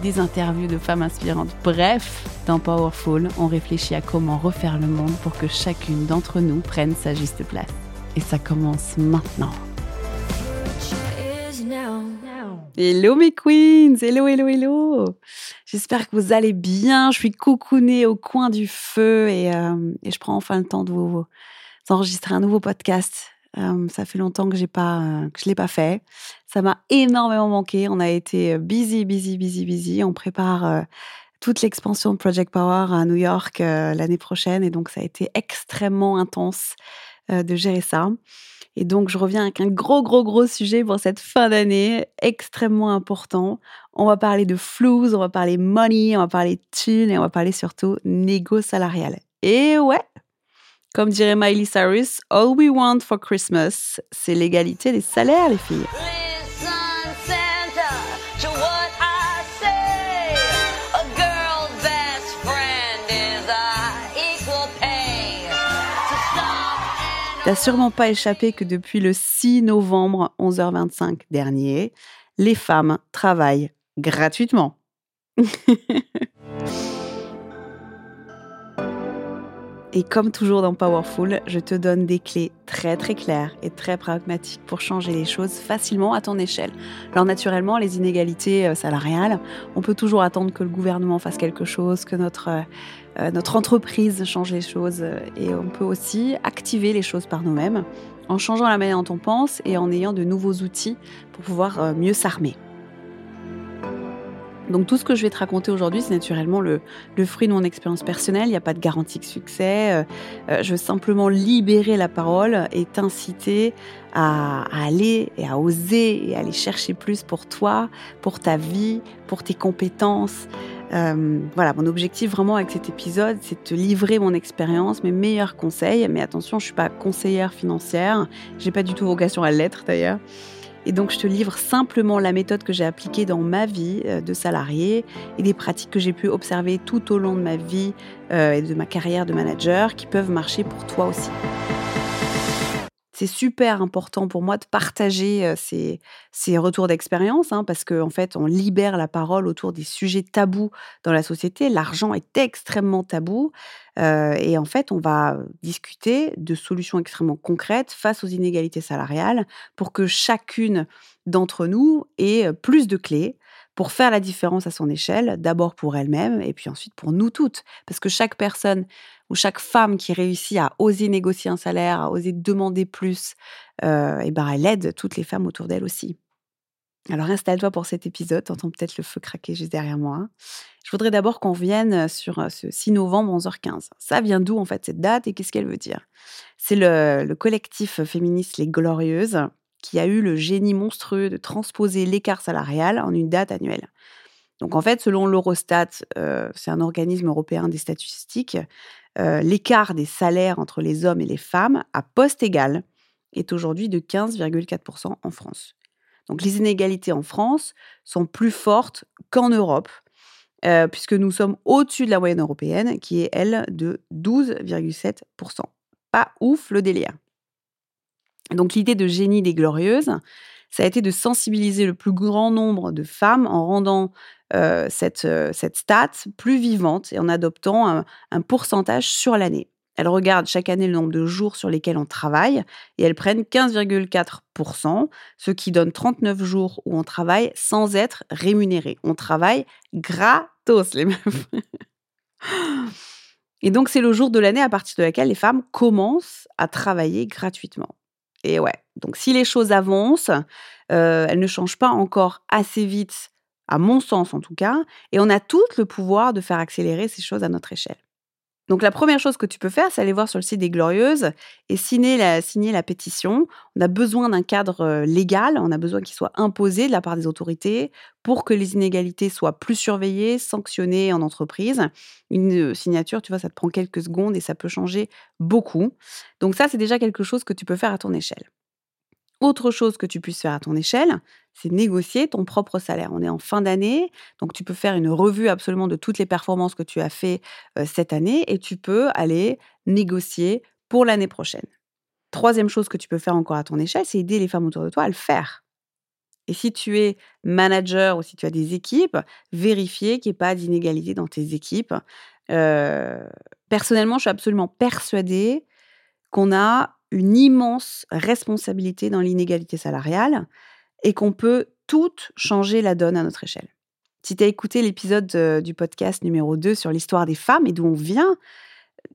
des 0.00 0.18
interviews 0.18 0.66
de 0.66 0.78
femmes 0.78 1.02
inspirantes. 1.02 1.54
Bref, 1.62 2.24
dans 2.46 2.58
Powerful, 2.58 3.28
on 3.38 3.46
réfléchit 3.46 3.94
à 3.94 4.00
comment 4.00 4.38
refaire 4.38 4.78
le 4.78 4.86
monde 4.86 5.14
pour 5.22 5.36
que 5.36 5.46
chacune 5.46 6.06
d'entre 6.06 6.40
nous 6.40 6.60
prenne 6.60 6.94
sa 6.94 7.14
juste 7.14 7.44
place. 7.44 7.68
Et 8.16 8.20
ça 8.20 8.38
commence 8.38 8.96
maintenant. 8.96 9.52
Hello 12.76 13.14
mes 13.14 13.32
queens, 13.32 13.96
hello, 14.00 14.26
hello, 14.26 14.48
hello. 14.48 15.04
J'espère 15.66 16.08
que 16.08 16.16
vous 16.16 16.32
allez 16.32 16.52
bien. 16.52 17.10
Je 17.10 17.18
suis 17.18 17.30
coucounée 17.30 18.06
au 18.06 18.16
coin 18.16 18.48
du 18.48 18.66
feu 18.66 19.28
et, 19.28 19.54
euh, 19.54 19.92
je 20.04 20.18
prends 20.18 20.34
enfin 20.34 20.58
le 20.58 20.64
temps 20.64 20.84
de 20.84 20.92
vous 20.92 21.26
enregistrer 21.88 22.34
un 22.34 22.40
nouveau 22.40 22.60
podcast 22.60 23.32
ça 23.56 24.04
fait 24.04 24.18
longtemps 24.18 24.48
que 24.48 24.56
j'ai 24.56 24.66
pas, 24.66 25.22
je 25.38 25.44
l'ai 25.46 25.54
pas 25.54 25.68
fait. 25.68 26.02
Ça 26.46 26.62
m'a 26.62 26.82
énormément 26.90 27.48
manqué. 27.48 27.88
On 27.88 28.00
a 28.00 28.08
été 28.08 28.58
busy, 28.58 29.04
busy, 29.04 29.38
busy, 29.38 29.64
busy. 29.64 30.04
On 30.04 30.12
prépare 30.12 30.84
toute 31.40 31.62
l'expansion 31.62 32.12
de 32.12 32.18
Project 32.18 32.52
Power 32.52 32.86
à 32.92 33.04
New 33.04 33.16
York 33.16 33.58
l'année 33.58 34.18
prochaine 34.18 34.62
et 34.62 34.70
donc 34.70 34.88
ça 34.88 35.00
a 35.00 35.04
été 35.04 35.30
extrêmement 35.34 36.18
intense 36.18 36.76
de 37.28 37.56
gérer 37.56 37.80
ça. 37.80 38.10
Et 38.76 38.84
donc 38.84 39.08
je 39.08 39.18
reviens 39.18 39.42
avec 39.42 39.60
un 39.60 39.66
gros, 39.66 40.02
gros, 40.02 40.22
gros 40.22 40.46
sujet 40.46 40.84
pour 40.84 41.00
cette 41.00 41.18
fin 41.18 41.48
d'année, 41.48 42.06
extrêmement 42.22 42.92
important. 42.94 43.58
On 43.92 44.06
va 44.06 44.16
parler 44.16 44.46
de 44.46 44.54
flous, 44.56 45.12
on 45.14 45.18
va 45.18 45.28
parler 45.28 45.58
money, 45.58 46.16
on 46.16 46.20
va 46.20 46.28
parler 46.28 46.60
thunes 46.70 47.10
et 47.10 47.18
on 47.18 47.22
va 47.22 47.30
parler 47.30 47.52
surtout 47.52 47.96
négo 48.04 48.60
salarial. 48.62 49.18
Et 49.42 49.78
ouais, 49.78 50.00
comme 50.94 51.10
dirait 51.10 51.36
Miley 51.36 51.64
Cyrus, 51.64 52.20
All 52.30 52.54
we 52.56 52.68
want 52.70 53.00
for 53.00 53.18
Christmas, 53.18 54.00
c'est 54.10 54.34
l'égalité 54.34 54.92
des 54.92 55.00
salaires, 55.00 55.48
les 55.48 55.58
filles. 55.58 55.86
T'as 67.44 67.56
sûrement 67.56 67.90
pas 67.90 68.10
échappé 68.10 68.52
que 68.52 68.64
depuis 68.64 69.00
le 69.00 69.12
6 69.12 69.62
novembre 69.62 70.34
11h25 70.38 71.22
dernier, 71.30 71.92
les 72.36 72.54
femmes 72.54 72.98
travaillent 73.12 73.72
gratuitement. 73.98 74.78
Et 79.92 80.04
comme 80.04 80.30
toujours 80.30 80.62
dans 80.62 80.72
Powerful, 80.72 81.40
je 81.48 81.58
te 81.58 81.74
donne 81.74 82.06
des 82.06 82.20
clés 82.20 82.52
très 82.64 82.96
très 82.96 83.16
claires 83.16 83.56
et 83.60 83.70
très 83.70 83.96
pragmatiques 83.96 84.60
pour 84.64 84.80
changer 84.80 85.10
les 85.10 85.24
choses 85.24 85.54
facilement 85.54 86.12
à 86.12 86.20
ton 86.20 86.38
échelle. 86.38 86.70
Alors 87.12 87.24
naturellement, 87.24 87.76
les 87.76 87.96
inégalités 87.96 88.68
euh, 88.68 88.76
salariales, 88.76 89.40
on 89.74 89.80
peut 89.80 89.96
toujours 89.96 90.22
attendre 90.22 90.52
que 90.52 90.62
le 90.62 90.68
gouvernement 90.68 91.18
fasse 91.18 91.36
quelque 91.36 91.64
chose, 91.64 92.04
que 92.04 92.14
notre, 92.14 92.48
euh, 92.48 92.60
euh, 93.18 93.30
notre 93.32 93.56
entreprise 93.56 94.24
change 94.24 94.52
les 94.52 94.60
choses 94.60 95.04
et 95.36 95.52
on 95.52 95.68
peut 95.68 95.84
aussi 95.84 96.36
activer 96.44 96.92
les 96.92 97.02
choses 97.02 97.26
par 97.26 97.42
nous-mêmes 97.42 97.82
en 98.28 98.38
changeant 98.38 98.68
la 98.68 98.78
manière 98.78 99.02
dont 99.02 99.14
on 99.14 99.18
pense 99.18 99.60
et 99.64 99.76
en 99.76 99.90
ayant 99.90 100.12
de 100.12 100.22
nouveaux 100.22 100.54
outils 100.62 100.96
pour 101.32 101.42
pouvoir 101.42 101.94
mieux 101.96 102.12
s'armer. 102.12 102.54
Donc 104.70 104.86
tout 104.86 104.96
ce 104.96 105.04
que 105.04 105.14
je 105.14 105.22
vais 105.22 105.30
te 105.30 105.38
raconter 105.38 105.70
aujourd'hui, 105.70 106.00
c'est 106.00 106.14
naturellement 106.14 106.60
le, 106.60 106.80
fruit 107.24 107.48
de 107.48 107.52
mon 107.52 107.64
expérience 107.64 108.02
personnelle. 108.02 108.46
Il 108.46 108.50
n'y 108.50 108.56
a 108.56 108.60
pas 108.60 108.74
de 108.74 108.78
garantie 108.78 109.18
de 109.18 109.24
succès. 109.24 109.92
Euh, 109.92 110.04
euh, 110.48 110.62
je 110.62 110.72
veux 110.72 110.76
simplement 110.76 111.28
libérer 111.28 111.96
la 111.96 112.08
parole 112.08 112.68
et 112.72 112.84
t'inciter 112.84 113.74
à, 114.14 114.64
aller 114.72 115.30
et 115.36 115.46
à 115.46 115.58
oser 115.58 116.30
et 116.30 116.36
à 116.36 116.40
aller 116.40 116.52
chercher 116.52 116.94
plus 116.94 117.22
pour 117.22 117.46
toi, 117.46 117.88
pour 118.22 118.38
ta 118.40 118.56
vie, 118.56 119.00
pour 119.26 119.42
tes 119.42 119.54
compétences. 119.54 120.48
Euh, 120.92 121.38
voilà, 121.54 121.72
mon 121.74 121.86
objectif 121.86 122.30
vraiment 122.30 122.56
avec 122.56 122.70
cet 122.70 122.88
épisode, 122.88 123.38
c'est 123.42 123.56
de 123.56 123.68
te 123.68 123.74
livrer 123.74 124.18
mon 124.18 124.34
expérience, 124.34 125.04
mes 125.04 125.12
meilleurs 125.12 125.56
conseils. 125.56 126.06
Mais 126.08 126.20
attention, 126.20 126.58
je 126.58 126.64
suis 126.64 126.74
pas 126.74 126.88
conseillère 126.88 127.52
financière. 127.52 128.28
J'ai 128.58 128.70
pas 128.70 128.82
du 128.82 128.94
tout 128.94 129.06
vocation 129.06 129.42
à 129.42 129.50
l'être 129.50 129.84
d'ailleurs. 129.86 130.18
Et 130.86 130.92
donc, 130.92 131.10
je 131.10 131.18
te 131.18 131.26
livre 131.26 131.58
simplement 131.58 132.18
la 132.18 132.32
méthode 132.32 132.62
que 132.62 132.72
j'ai 132.72 132.84
appliquée 132.84 133.26
dans 133.26 133.38
ma 133.38 133.66
vie 133.66 134.02
euh, 134.06 134.20
de 134.20 134.32
salarié 134.32 135.04
et 135.38 135.42
des 135.42 135.54
pratiques 135.54 135.90
que 135.90 136.00
j'ai 136.00 136.12
pu 136.12 136.28
observer 136.28 136.78
tout 136.78 137.12
au 137.12 137.18
long 137.18 137.34
de 137.34 137.40
ma 137.40 137.56
vie 137.56 137.92
euh, 138.32 138.52
et 138.52 138.62
de 138.62 138.74
ma 138.74 138.86
carrière 138.86 139.26
de 139.26 139.32
manager 139.32 139.94
qui 139.94 140.06
peuvent 140.06 140.30
marcher 140.30 140.64
pour 140.64 140.86
toi 140.86 141.08
aussi 141.08 141.30
c'est 143.20 143.26
super 143.26 143.82
important 143.82 144.28
pour 144.28 144.40
moi 144.40 144.56
de 144.56 144.64
partager 144.64 145.52
ces, 145.54 146.56
retours 146.56 146.86
d'expérience 146.86 147.52
hein, 147.52 147.64
parce 147.64 147.84
qu'en 147.84 148.06
en 148.06 148.08
fait, 148.08 148.34
on 148.34 148.46
libère 148.46 148.96
la 148.96 149.08
parole 149.08 149.46
autour 149.46 149.74
des 149.74 149.84
sujets 149.84 150.22
tabous 150.22 150.70
dans 151.04 151.12
la 151.12 151.22
société. 151.22 151.68
L'argent 151.68 152.14
est 152.14 152.38
extrêmement 152.38 153.04
tabou 153.04 153.52
et 153.98 154.56
en 154.56 154.64
fait, 154.64 154.90
on 154.90 155.00
va 155.00 155.36
discuter 155.62 156.32
de 156.38 156.54
solutions 156.54 156.98
extrêmement 156.98 157.36
concrètes 157.36 157.92
face 157.92 158.24
aux 158.24 158.28
inégalités 158.28 158.80
salariales 158.80 159.46
pour 159.76 159.92
que 159.92 160.06
chacune 160.06 160.86
d'entre 161.26 161.66
nous 161.66 162.06
ait 162.16 162.50
plus 162.54 162.88
de 162.88 162.96
clés 162.96 163.36
pour 163.74 163.92
faire 163.92 164.10
la 164.10 164.20
différence 164.20 164.66
à 164.66 164.70
son 164.70 164.88
échelle, 164.88 165.36
d'abord 165.38 165.74
pour 165.74 165.94
elle-même 165.94 166.40
et 166.40 166.54
puis 166.54 166.70
ensuite 166.70 166.94
pour 166.94 167.12
nous 167.12 167.28
toutes. 167.28 167.64
Parce 167.84 168.00
que 168.00 168.08
chaque 168.08 168.36
personne 168.36 168.86
où 169.30 169.34
chaque 169.34 169.60
femme 169.60 169.96
qui 169.96 170.12
réussit 170.12 170.58
à 170.58 170.72
oser 170.78 171.08
négocier 171.08 171.50
un 171.50 171.56
salaire, 171.56 172.00
à 172.00 172.10
oser 172.10 172.32
demander 172.32 172.84
plus, 172.84 173.34
euh, 173.84 174.18
et 174.18 174.30
ben 174.30 174.48
elle 174.48 174.66
aide 174.66 174.94
toutes 174.94 175.16
les 175.16 175.24
femmes 175.24 175.46
autour 175.46 175.68
d'elle 175.68 175.84
aussi. 175.84 176.16
Alors 177.08 177.30
installe-toi 177.30 177.70
pour 177.70 177.86
cet 177.86 178.06
épisode, 178.06 178.44
t'entends 178.44 178.70
peut-être 178.70 178.98
le 178.98 179.04
feu 179.04 179.20
craquer 179.20 179.54
juste 179.54 179.72
derrière 179.72 179.96
moi. 179.96 180.28
Je 180.84 180.90
voudrais 180.90 181.10
d'abord 181.10 181.40
qu'on 181.40 181.52
vienne 181.52 182.08
sur 182.08 182.40
euh, 182.40 182.48
ce 182.50 182.70
6 182.70 182.92
novembre 182.92 183.34
11h15. 183.38 183.88
Ça 183.98 184.20
vient 184.20 184.40
d'où 184.40 184.58
en 184.58 184.64
fait 184.64 184.84
cette 184.84 185.00
date 185.00 185.26
et 185.26 185.32
qu'est-ce 185.32 185.52
qu'elle 185.52 185.66
veut 185.66 185.78
dire? 185.78 186.06
C'est 186.58 186.76
le, 186.76 187.24
le, 187.24 187.34
collectif 187.34 188.02
féministe 188.04 188.58
Les 188.58 188.66
Glorieuses 188.66 189.38
qui 189.82 189.98
a 189.98 190.06
eu 190.06 190.20
le 190.20 190.36
génie 190.36 190.74
monstrueux 190.74 191.30
de 191.30 191.38
transposer 191.38 192.04
l'écart 192.04 192.42
salarial 192.42 192.98
en 192.98 193.14
une 193.14 193.30
date 193.30 193.50
annuelle. 193.50 193.88
Donc 194.60 194.74
en 194.74 194.82
fait, 194.82 195.00
selon 195.00 195.26
l'Eurostat, 195.26 195.88
euh, 196.18 196.50
c'est 196.54 196.70
un 196.70 196.80
organisme 196.80 197.28
européen 197.28 197.68
des 197.68 197.78
statistiques, 197.78 198.58
euh, 199.18 199.40
l'écart 199.42 199.94
des 199.94 200.04
salaires 200.04 200.58
entre 200.58 200.82
les 200.82 201.04
hommes 201.04 201.20
et 201.20 201.26
les 201.26 201.36
femmes 201.36 201.84
à 201.92 202.02
poste 202.02 202.42
égal 202.42 202.84
est 203.32 203.52
aujourd'hui 203.52 203.88
de 203.88 203.98
15,4% 203.98 205.16
en 205.22 205.30
France. 205.30 205.74
Donc 206.28 206.42
les 206.42 206.58
inégalités 206.58 207.12
en 207.12 207.22
France 207.22 207.74
sont 208.04 208.26
plus 208.26 208.52
fortes 208.52 209.04
qu'en 209.30 209.50
Europe, 209.50 209.88
euh, 210.64 210.86
puisque 210.86 211.14
nous 211.14 211.32
sommes 211.32 211.56
au-dessus 211.64 212.06
de 212.06 212.10
la 212.10 212.20
moyenne 212.20 212.40
européenne, 212.40 213.00
qui 213.00 213.22
est, 213.22 213.30
elle, 213.32 213.64
de 213.68 214.02
12,7%. 214.12 215.22
Pas 216.12 216.32
ouf 216.40 216.70
le 216.70 216.82
délire. 216.82 217.12
Donc 218.52 218.74
l'idée 218.74 218.94
de 218.94 219.06
génie 219.06 219.42
des 219.42 219.54
glorieuses, 219.54 220.10
ça 220.70 220.82
a 220.84 220.86
été 220.86 221.02
de 221.02 221.10
sensibiliser 221.10 221.86
le 221.86 221.94
plus 221.94 222.12
grand 222.12 222.50
nombre 222.50 222.92
de 222.92 223.02
femmes 223.02 223.46
en 223.46 223.66
rendant 223.66 224.12
euh, 224.54 224.88
cette, 224.90 225.24
euh, 225.24 225.52
cette 225.52 225.76
stat 225.76 226.10
plus 226.36 226.58
vivante 226.58 227.12
et 227.12 227.18
en 227.18 227.28
adoptant 227.28 228.04
un, 228.30 228.40
pourcentage 228.42 229.08
sur 229.08 229.36
l'année. 229.36 229.68
Elles 229.96 230.08
regardent 230.08 230.46
chaque 230.46 230.68
année 230.68 230.86
le 230.86 230.94
nombre 230.94 231.12
de 231.12 231.26
jours 231.26 231.56
sur 231.56 231.68
lesquels 231.68 231.98
on 231.98 232.06
travaille 232.06 232.64
et 232.96 233.02
elles 233.02 233.14
prennent 233.14 233.42
15,4%, 233.42 235.08
ce 235.36 235.50
qui 235.50 235.72
donne 235.72 235.92
39 235.92 236.42
jours 236.42 236.80
où 236.86 236.98
on 236.98 237.04
travaille 237.04 237.52
sans 237.54 237.96
être 237.96 238.24
rémunéré. 238.30 238.96
On 239.02 239.14
travaille 239.14 239.66
gratos, 239.92 240.94
les 240.94 241.04
meufs. 241.04 241.48
Et 243.62 243.70
donc, 243.70 243.88
c'est 243.88 244.00
le 244.00 244.12
jour 244.12 244.30
de 244.30 244.38
l'année 244.38 244.62
à 244.62 244.68
partir 244.68 244.94
de 244.98 245.02
laquelle 245.02 245.28
les 245.28 245.34
femmes 245.34 245.62
commencent 245.70 246.48
à 246.56 246.66
travailler 246.66 247.26
gratuitement. 247.26 247.94
Et 248.42 248.58
ouais, 248.58 248.74
donc 248.96 249.16
si 249.16 249.32
les 249.32 249.44
choses 249.44 249.70
avancent, 249.72 250.30
euh, 250.92 251.26
elles 251.28 251.38
ne 251.38 251.46
changent 251.46 251.76
pas 251.76 251.90
encore 251.90 252.42
assez 252.48 252.86
vite 252.86 253.32
à 253.70 253.78
mon 253.78 254.00
sens 254.00 254.34
en 254.34 254.40
tout 254.40 254.54
cas, 254.54 254.84
et 255.12 255.20
on 255.20 255.30
a 255.30 255.40
tout 255.40 255.64
le 255.78 255.86
pouvoir 255.86 256.32
de 256.32 256.40
faire 256.40 256.58
accélérer 256.58 257.08
ces 257.08 257.22
choses 257.22 257.44
à 257.44 257.48
notre 257.48 257.72
échelle. 257.72 257.96
Donc 258.70 258.82
la 258.82 258.92
première 258.92 259.18
chose 259.18 259.36
que 259.36 259.46
tu 259.46 259.58
peux 259.58 259.68
faire, 259.68 259.90
c'est 259.90 260.00
aller 260.00 260.12
voir 260.12 260.28
sur 260.28 260.38
le 260.38 260.44
site 260.44 260.60
des 260.60 260.70
Glorieuses 260.70 261.32
et 261.68 261.76
signer 261.76 262.16
la, 262.16 262.40
signer 262.40 262.70
la 262.70 262.84
pétition. 262.84 263.48
On 263.74 263.80
a 263.80 263.88
besoin 263.88 264.28
d'un 264.28 264.44
cadre 264.44 264.82
euh, 264.82 265.04
légal, 265.04 265.58
on 265.58 265.72
a 265.72 265.76
besoin 265.76 266.00
qu'il 266.00 266.14
soit 266.14 266.30
imposé 266.36 266.86
de 266.86 266.92
la 266.92 267.00
part 267.00 267.16
des 267.16 267.26
autorités 267.26 267.90
pour 268.22 268.44
que 268.44 268.54
les 268.54 268.74
inégalités 268.74 269.28
soient 269.28 269.58
plus 269.58 269.74
surveillées, 269.74 270.38
sanctionnées 270.38 271.12
en 271.12 271.20
entreprise. 271.20 271.88
Une 272.30 272.70
euh, 272.70 272.74
signature, 272.74 273.22
tu 273.22 273.32
vois, 273.32 273.40
ça 273.40 273.48
te 273.48 273.54
prend 273.54 273.70
quelques 273.70 274.04
secondes 274.04 274.36
et 274.36 274.40
ça 274.40 274.54
peut 274.54 274.68
changer 274.68 275.08
beaucoup. 275.40 275.90
Donc 276.38 276.54
ça, 276.54 276.68
c'est 276.68 276.78
déjà 276.78 277.00
quelque 277.00 277.24
chose 277.24 277.42
que 277.42 277.52
tu 277.52 277.64
peux 277.64 277.76
faire 277.76 277.92
à 277.92 277.98
ton 277.98 278.12
échelle. 278.12 278.52
Autre 279.40 279.70
chose 279.70 279.96
que 279.96 280.06
tu 280.06 280.20
puisses 280.20 280.42
faire 280.42 280.52
à 280.52 280.60
ton 280.60 280.76
échelle, 280.76 281.20
c'est 281.54 281.72
négocier 281.72 282.28
ton 282.28 282.44
propre 282.44 282.78
salaire. 282.78 283.10
On 283.12 283.22
est 283.22 283.28
en 283.28 283.38
fin 283.38 283.62
d'année, 283.62 284.12
donc 284.38 284.52
tu 284.52 284.64
peux 284.64 284.74
faire 284.74 284.94
une 284.94 285.08
revue 285.08 285.48
absolument 285.48 285.88
de 285.88 285.96
toutes 285.96 286.18
les 286.18 286.26
performances 286.26 286.74
que 286.74 286.82
tu 286.82 287.00
as 287.00 287.08
fait 287.10 287.40
cette 287.86 288.12
année 288.12 288.44
et 288.52 288.58
tu 288.58 288.76
peux 288.76 289.08
aller 289.14 289.58
négocier 289.86 290.62
pour 290.88 291.04
l'année 291.06 291.28
prochaine. 291.28 291.64
Troisième 292.30 292.68
chose 292.68 292.88
que 292.88 292.96
tu 292.96 293.08
peux 293.08 293.18
faire 293.18 293.34
encore 293.34 293.56
à 293.56 293.64
ton 293.64 293.78
échelle, 293.78 294.04
c'est 294.04 294.18
aider 294.18 294.38
les 294.38 294.48
femmes 294.48 294.66
autour 294.66 294.84
de 294.84 294.90
toi 294.90 295.04
à 295.04 295.08
le 295.08 295.14
faire. 295.14 295.64
Et 296.46 296.52
si 296.54 296.72
tu 296.72 296.98
es 296.98 297.16
manager 297.44 298.18
ou 298.18 298.22
si 298.22 298.36
tu 298.36 298.44
as 298.44 298.50
des 298.50 298.74
équipes, 298.74 299.16
vérifier 299.52 300.20
qu'il 300.20 300.30
n'y 300.30 300.34
ait 300.34 300.38
pas 300.38 300.54
d'inégalité 300.54 301.14
dans 301.14 301.28
tes 301.28 301.54
équipes. 301.54 301.94
personnellement, 302.46 304.18
je 304.18 304.22
suis 304.22 304.30
absolument 304.30 304.68
persuadée 304.68 305.64
qu'on 306.30 306.52
a 306.52 306.99
une 307.10 307.36
immense 307.36 308.06
responsabilité 308.10 309.10
dans 309.10 309.20
l'inégalité 309.20 309.76
salariale 309.76 310.46
et 311.02 311.14
qu'on 311.14 311.32
peut 311.32 311.66
toutes 311.86 312.32
changer 312.36 312.82
la 312.82 312.94
donne 312.94 313.16
à 313.16 313.22
notre 313.22 313.44
échelle. 313.44 313.68
Si 314.22 314.36
tu 314.36 314.44
as 314.44 314.46
écouté 314.46 314.82
l'épisode 314.82 315.34
euh, 315.34 315.60
du 315.60 315.74
podcast 315.74 316.22
numéro 316.22 316.56
2 316.56 316.74
sur 316.74 316.92
l'histoire 316.92 317.26
des 317.26 317.34
femmes 317.34 317.66
et 317.66 317.72
d'où 317.72 317.86
on 317.86 317.94
vient, 317.94 318.36